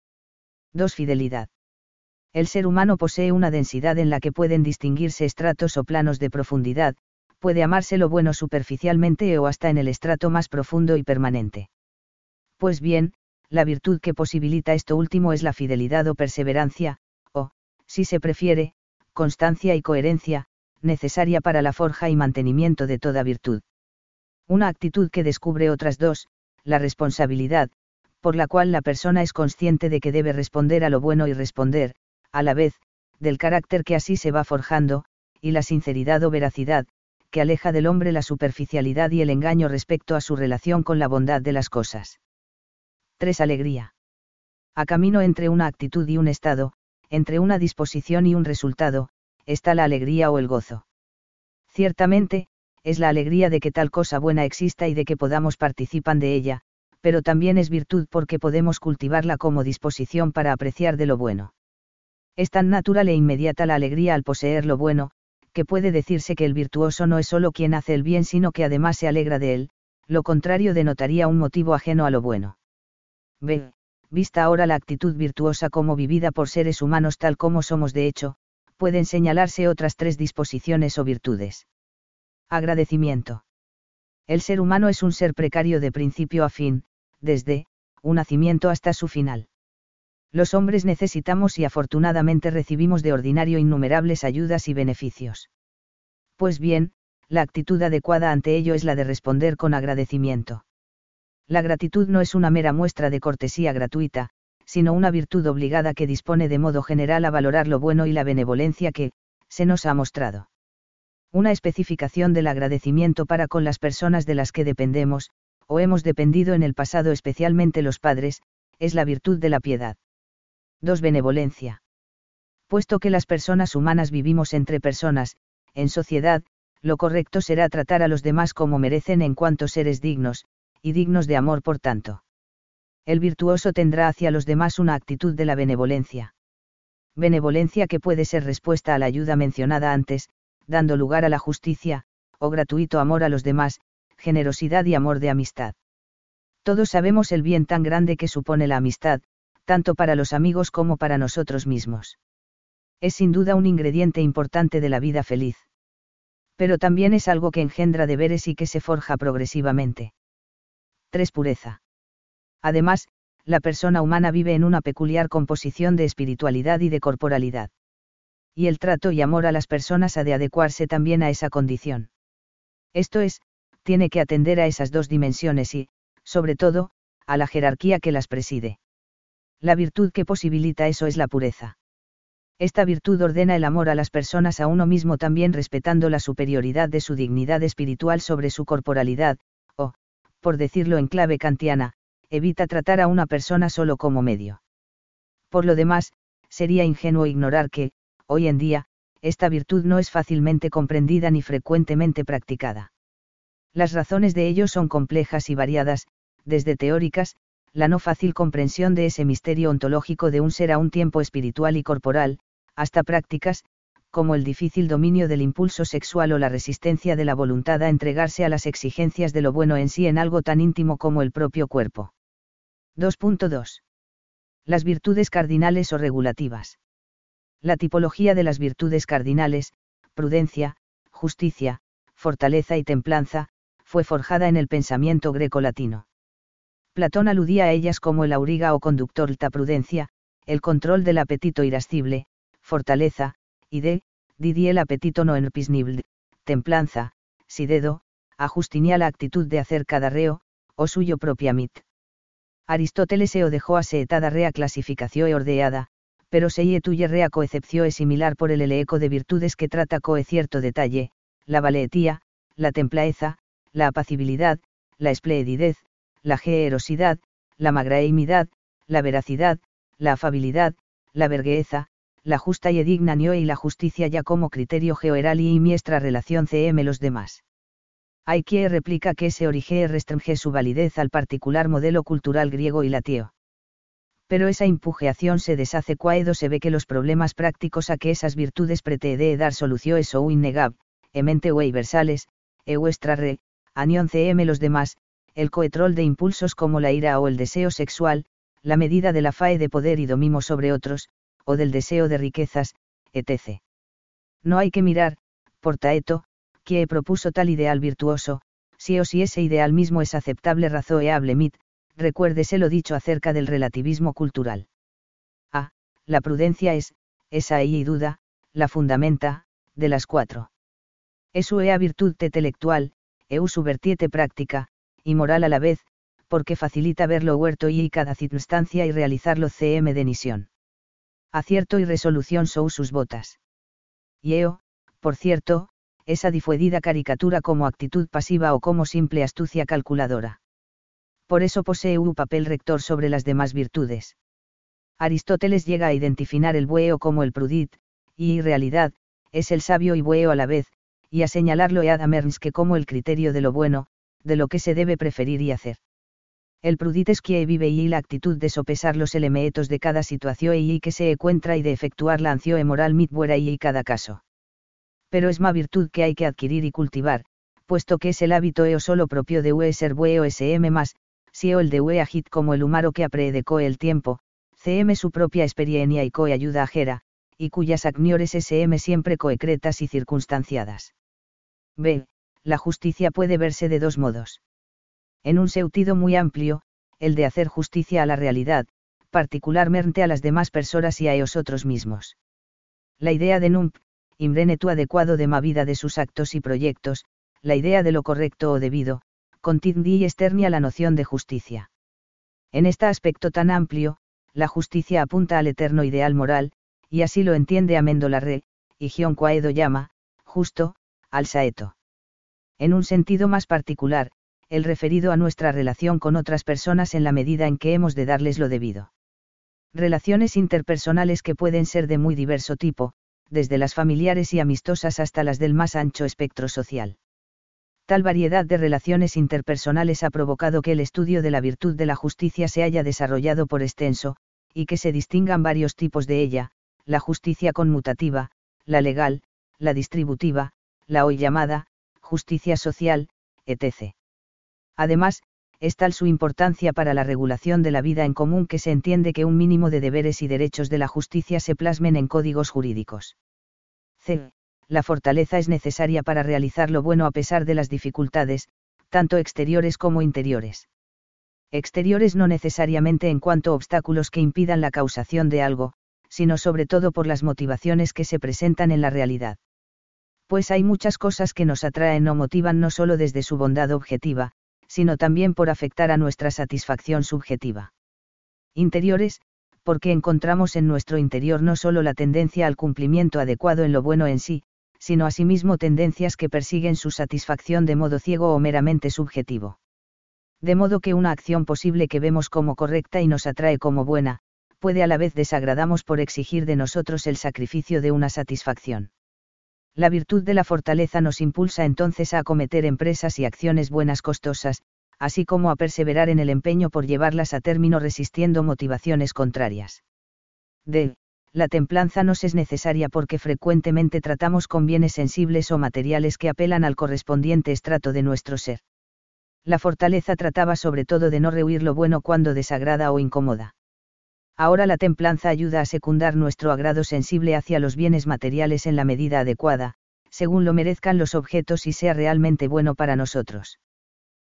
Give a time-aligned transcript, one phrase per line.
[0.71, 0.95] 2.
[0.95, 1.49] Fidelidad.
[2.31, 6.29] El ser humano posee una densidad en la que pueden distinguirse estratos o planos de
[6.29, 6.95] profundidad,
[7.39, 11.69] puede amarse lo bueno superficialmente o hasta en el estrato más profundo y permanente.
[12.57, 13.11] Pues bien,
[13.49, 16.99] la virtud que posibilita esto último es la fidelidad o perseverancia,
[17.33, 17.51] o,
[17.85, 18.75] si se prefiere,
[19.11, 20.45] constancia y coherencia,
[20.81, 23.61] necesaria para la forja y mantenimiento de toda virtud.
[24.47, 26.27] Una actitud que descubre otras dos,
[26.63, 27.69] la responsabilidad,
[28.21, 31.33] por la cual la persona es consciente de que debe responder a lo bueno y
[31.33, 31.95] responder,
[32.31, 32.73] a la vez,
[33.19, 35.05] del carácter que así se va forjando,
[35.41, 36.85] y la sinceridad o veracidad,
[37.31, 41.07] que aleja del hombre la superficialidad y el engaño respecto a su relación con la
[41.07, 42.19] bondad de las cosas.
[43.17, 43.41] 3.
[43.41, 43.95] Alegría.
[44.75, 46.73] A camino entre una actitud y un estado,
[47.09, 49.09] entre una disposición y un resultado,
[49.45, 50.85] está la alegría o el gozo.
[51.67, 52.47] Ciertamente,
[52.83, 56.35] es la alegría de que tal cosa buena exista y de que podamos participar de
[56.35, 56.61] ella,
[57.01, 61.53] pero también es virtud porque podemos cultivarla como disposición para apreciar de lo bueno.
[62.35, 65.11] Es tan natural e inmediata la alegría al poseer lo bueno,
[65.53, 68.63] que puede decirse que el virtuoso no es solo quien hace el bien, sino que
[68.63, 69.69] además se alegra de él,
[70.07, 72.57] lo contrario denotaría un motivo ajeno a lo bueno.
[73.39, 73.71] B.
[74.09, 78.35] Vista ahora la actitud virtuosa como vivida por seres humanos tal como somos de hecho,
[78.77, 81.67] pueden señalarse otras tres disposiciones o virtudes.
[82.53, 83.45] Agradecimiento.
[84.27, 86.83] El ser humano es un ser precario de principio a fin,
[87.19, 87.65] desde,
[88.01, 89.47] un nacimiento hasta su final
[90.33, 95.51] los hombres necesitamos y afortunadamente recibimos de ordinario innumerables ayudas y beneficios.
[96.37, 96.91] Pues bien,
[97.29, 100.65] la actitud adecuada ante ello es la de responder con agradecimiento.
[101.47, 104.31] La gratitud no es una mera muestra de cortesía gratuita,
[104.65, 108.23] sino una virtud obligada que dispone de modo general a valorar lo bueno y la
[108.23, 109.11] benevolencia que,
[109.49, 110.49] se nos ha mostrado.
[111.33, 115.31] Una especificación del agradecimiento para con las personas de las que dependemos,
[115.65, 118.43] o hemos dependido en el pasado especialmente los padres,
[118.77, 119.97] es la virtud de la piedad.
[120.81, 121.01] 2.
[121.01, 121.81] Benevolencia.
[122.67, 125.35] Puesto que las personas humanas vivimos entre personas,
[125.73, 126.43] en sociedad,
[126.83, 130.45] lo correcto será tratar a los demás como merecen en cuanto seres dignos,
[130.83, 132.23] y dignos de amor por tanto.
[133.07, 136.35] El virtuoso tendrá hacia los demás una actitud de la benevolencia.
[137.15, 140.29] Benevolencia que puede ser respuesta a la ayuda mencionada antes,
[140.67, 142.03] dando lugar a la justicia,
[142.39, 143.79] o gratuito amor a los demás,
[144.17, 145.75] generosidad y amor de amistad.
[146.63, 149.21] Todos sabemos el bien tan grande que supone la amistad,
[149.65, 152.17] tanto para los amigos como para nosotros mismos.
[153.01, 155.57] Es sin duda un ingrediente importante de la vida feliz.
[156.55, 160.13] Pero también es algo que engendra deberes y que se forja progresivamente.
[161.09, 161.31] 3.
[161.31, 161.81] Pureza.
[162.61, 163.07] Además,
[163.45, 167.69] la persona humana vive en una peculiar composición de espiritualidad y de corporalidad.
[168.55, 172.09] Y el trato y amor a las personas ha de adecuarse también a esa condición.
[172.93, 173.41] Esto es,
[173.83, 175.89] tiene que atender a esas dos dimensiones y,
[176.23, 176.91] sobre todo,
[177.25, 178.79] a la jerarquía que las preside.
[179.59, 181.77] La virtud que posibilita eso es la pureza.
[182.59, 186.89] Esta virtud ordena el amor a las personas a uno mismo también respetando la superioridad
[186.89, 189.37] de su dignidad espiritual sobre su corporalidad,
[189.75, 189.93] o,
[190.39, 191.93] por decirlo en clave kantiana,
[192.29, 194.61] evita tratar a una persona solo como medio.
[195.49, 196.13] Por lo demás,
[196.49, 197.91] sería ingenuo ignorar que,
[198.27, 198.85] hoy en día,
[199.21, 202.91] esta virtud no es fácilmente comprendida ni frecuentemente practicada.
[203.73, 206.07] Las razones de ello son complejas y variadas,
[206.45, 207.35] desde teóricas,
[207.71, 211.77] la no fácil comprensión de ese misterio ontológico de un ser a un tiempo espiritual
[211.77, 212.39] y corporal,
[212.75, 213.63] hasta prácticas,
[214.11, 218.45] como el difícil dominio del impulso sexual o la resistencia de la voluntad a entregarse
[218.45, 221.67] a las exigencias de lo bueno en sí en algo tan íntimo como el propio
[221.67, 222.13] cuerpo.
[222.95, 223.81] 2.2.
[224.65, 226.77] Las virtudes cardinales o regulativas.
[227.63, 229.71] La tipología de las virtudes cardinales,
[230.13, 230.75] prudencia,
[231.11, 231.79] justicia,
[232.13, 233.47] fortaleza y templanza,
[233.85, 236.05] fue forjada en el pensamiento greco-latino.
[236.91, 240.09] Platón aludía a ellas como el auriga o conductor la prudencia,
[240.45, 242.25] el control del apetito irascible,
[242.61, 243.35] fortaleza,
[243.69, 244.03] y de,
[244.37, 246.03] Didi el apetito no enpisnible,
[246.43, 247.13] templanza,
[247.47, 248.01] sidedo,
[248.37, 248.49] a
[248.97, 250.41] la actitud de hacer cada reo,
[250.75, 251.71] o suyo propia mit.
[252.67, 255.92] Aristóteles o dejó a seetada rea clasificación e ordeada,
[256.33, 260.61] pero se tuye coecepció es similar por el eleeco de virtudes que trata coe cierto
[260.61, 261.11] detalle,
[261.45, 262.21] la valetía,
[262.55, 263.37] la templaeza,
[263.71, 264.59] la apacibilidad,
[264.97, 265.77] la espleedidez,
[266.23, 267.19] la generosidad,
[267.59, 268.47] la magraimidad,
[268.87, 269.59] la veracidad,
[269.99, 270.73] la afabilidad,
[271.13, 271.89] la vergueza,
[272.23, 276.83] la justa y digna y la justicia ya como criterio geoeral y miestra relación cm
[276.83, 277.43] los demás.
[278.25, 282.89] Hay quien replica que ese origen restringe su validez al particular modelo cultural griego y
[282.89, 283.33] latio.
[284.27, 288.35] Pero esa impujeación se deshace cuando se ve que los problemas prácticos a que esas
[288.35, 290.73] virtudes pretende dar soluciones o innegab,
[291.11, 292.27] emente o universales,
[292.65, 293.39] e vuestra re,
[293.75, 294.97] anión cm los demás,
[295.35, 298.25] el coetrol de impulsos como la ira o el deseo sexual,
[298.61, 301.09] la medida de la fae de poder y dominio sobre otros,
[301.45, 302.75] o del deseo de riquezas,
[303.11, 303.59] etc.
[304.43, 305.17] No hay que mirar,
[305.59, 306.23] por Taeto,
[306.63, 308.41] que propuso tal ideal virtuoso,
[308.77, 311.55] si o si ese ideal mismo es aceptable razoeable mit,
[311.95, 314.67] recuérdese lo dicho acerca del relativismo cultural.
[315.51, 315.71] A.
[316.05, 316.93] La prudencia es,
[317.29, 318.19] esa y duda,
[318.53, 319.45] la fundamenta,
[319.75, 320.51] de las cuatro.
[321.33, 322.93] Es ea virtud intelectual,
[323.29, 324.67] eu su práctica,
[325.03, 325.79] y moral a la vez,
[326.27, 330.49] porque facilita verlo huerto y cada circunstancia y realizarlo cm de nisión
[331.33, 333.39] acierto y resolución son sus botas.
[334.21, 334.59] Y eo,
[334.99, 335.69] por cierto,
[336.05, 340.42] esa difuedida caricatura como actitud pasiva o como simple astucia calculadora.
[341.27, 344.17] Por eso posee un papel rector sobre las demás virtudes.
[344.99, 347.75] Aristóteles llega a identificar el bueo como el prudit,
[348.15, 348.93] y en realidad,
[349.31, 350.67] es el sabio y bueo a la vez,
[351.09, 353.87] y a señalarlo a Adam que como el criterio de lo bueno,
[354.23, 355.77] de lo que se debe preferir y hacer.
[356.61, 360.55] El prudit es quien vive y la actitud de sopesar los elementos de cada situación
[360.55, 364.23] y que se encuentra y de efectuar la e moral mit buena y cada caso.
[365.09, 367.25] Pero es más virtud que hay que adquirir y cultivar,
[367.65, 370.95] puesto que es el hábito eo solo propio de ue ser bue o sm más,
[371.41, 373.07] el de ue como el humaro que
[373.43, 374.19] coe el tiempo,
[374.55, 377.01] cm su propia experiencia y coe ayuda ajera,
[377.37, 380.93] y cuyas acniores sm siempre coecretas y circunstanciadas.
[381.75, 382.05] B.
[382.43, 384.41] La justicia puede verse de dos modos
[385.23, 386.61] en un sentido muy amplio,
[386.99, 388.67] el de hacer justicia a la realidad,
[389.09, 392.17] particularmente a las demás personas y a ellos otros mismos.
[392.99, 393.75] La idea de nump,
[394.59, 397.05] tu adecuado de ma vida de sus actos y proyectos,
[397.41, 399.01] la idea de lo correcto o debido,
[399.43, 401.69] contindi y externia la noción de justicia.
[402.53, 403.97] En este aspecto tan amplio,
[404.33, 406.53] la justicia apunta al eterno ideal moral,
[406.89, 408.43] y así lo entiende Amendolarre,
[408.79, 409.89] y Gion Quaedo llama,
[410.23, 410.75] justo,
[411.11, 411.75] al saeto.
[412.57, 414.11] En un sentido más particular,
[414.47, 418.05] el referido a nuestra relación con otras personas en la medida en que hemos de
[418.05, 418.93] darles lo debido.
[419.73, 422.93] Relaciones interpersonales que pueden ser de muy diverso tipo,
[423.29, 426.97] desde las familiares y amistosas hasta las del más ancho espectro social.
[427.85, 431.95] Tal variedad de relaciones interpersonales ha provocado que el estudio de la virtud de la
[431.95, 434.15] justicia se haya desarrollado por extenso,
[434.53, 436.51] y que se distingan varios tipos de ella,
[436.85, 438.31] la justicia conmutativa,
[438.65, 439.21] la legal,
[439.57, 440.53] la distributiva,
[440.87, 441.67] la hoy llamada,
[441.99, 443.09] justicia social,
[443.45, 443.95] etc.
[444.77, 445.21] Además,
[445.59, 449.13] es tal su importancia para la regulación de la vida en común que se entiende
[449.13, 453.17] que un mínimo de deberes y derechos de la justicia se plasmen en códigos jurídicos.
[453.97, 454.31] C.
[454.67, 458.47] La fortaleza es necesaria para realizar lo bueno a pesar de las dificultades,
[458.89, 460.69] tanto exteriores como interiores.
[461.51, 465.73] Exteriores no necesariamente en cuanto a obstáculos que impidan la causación de algo,
[466.09, 469.37] sino sobre todo por las motivaciones que se presentan en la realidad.
[470.27, 474.31] Pues hay muchas cosas que nos atraen o motivan no solo desde su bondad objetiva,
[474.67, 477.73] sino también por afectar a nuestra satisfacción subjetiva.
[478.55, 479.21] Interiores,
[479.63, 484.07] porque encontramos en nuestro interior no solo la tendencia al cumplimiento adecuado en lo bueno
[484.07, 484.43] en sí,
[484.83, 489.57] sino asimismo tendencias que persiguen su satisfacción de modo ciego o meramente subjetivo.
[490.41, 494.19] De modo que una acción posible que vemos como correcta y nos atrae como buena,
[494.59, 498.91] puede a la vez desagradamos por exigir de nosotros el sacrificio de una satisfacción.
[499.73, 504.63] La virtud de la fortaleza nos impulsa entonces a acometer empresas y acciones buenas costosas,
[504.99, 509.81] así como a perseverar en el empeño por llevarlas a término resistiendo motivaciones contrarias.
[510.65, 510.93] D.
[511.33, 516.63] La templanza nos es necesaria porque frecuentemente tratamos con bienes sensibles o materiales que apelan
[516.63, 518.59] al correspondiente estrato de nuestro ser.
[519.43, 523.55] La fortaleza trataba sobre todo de no rehuir lo bueno cuando desagrada o incomoda.
[524.37, 528.85] Ahora la templanza ayuda a secundar nuestro agrado sensible hacia los bienes materiales en la
[528.85, 529.73] medida adecuada,
[530.11, 533.59] según lo merezcan los objetos y sea realmente bueno para nosotros.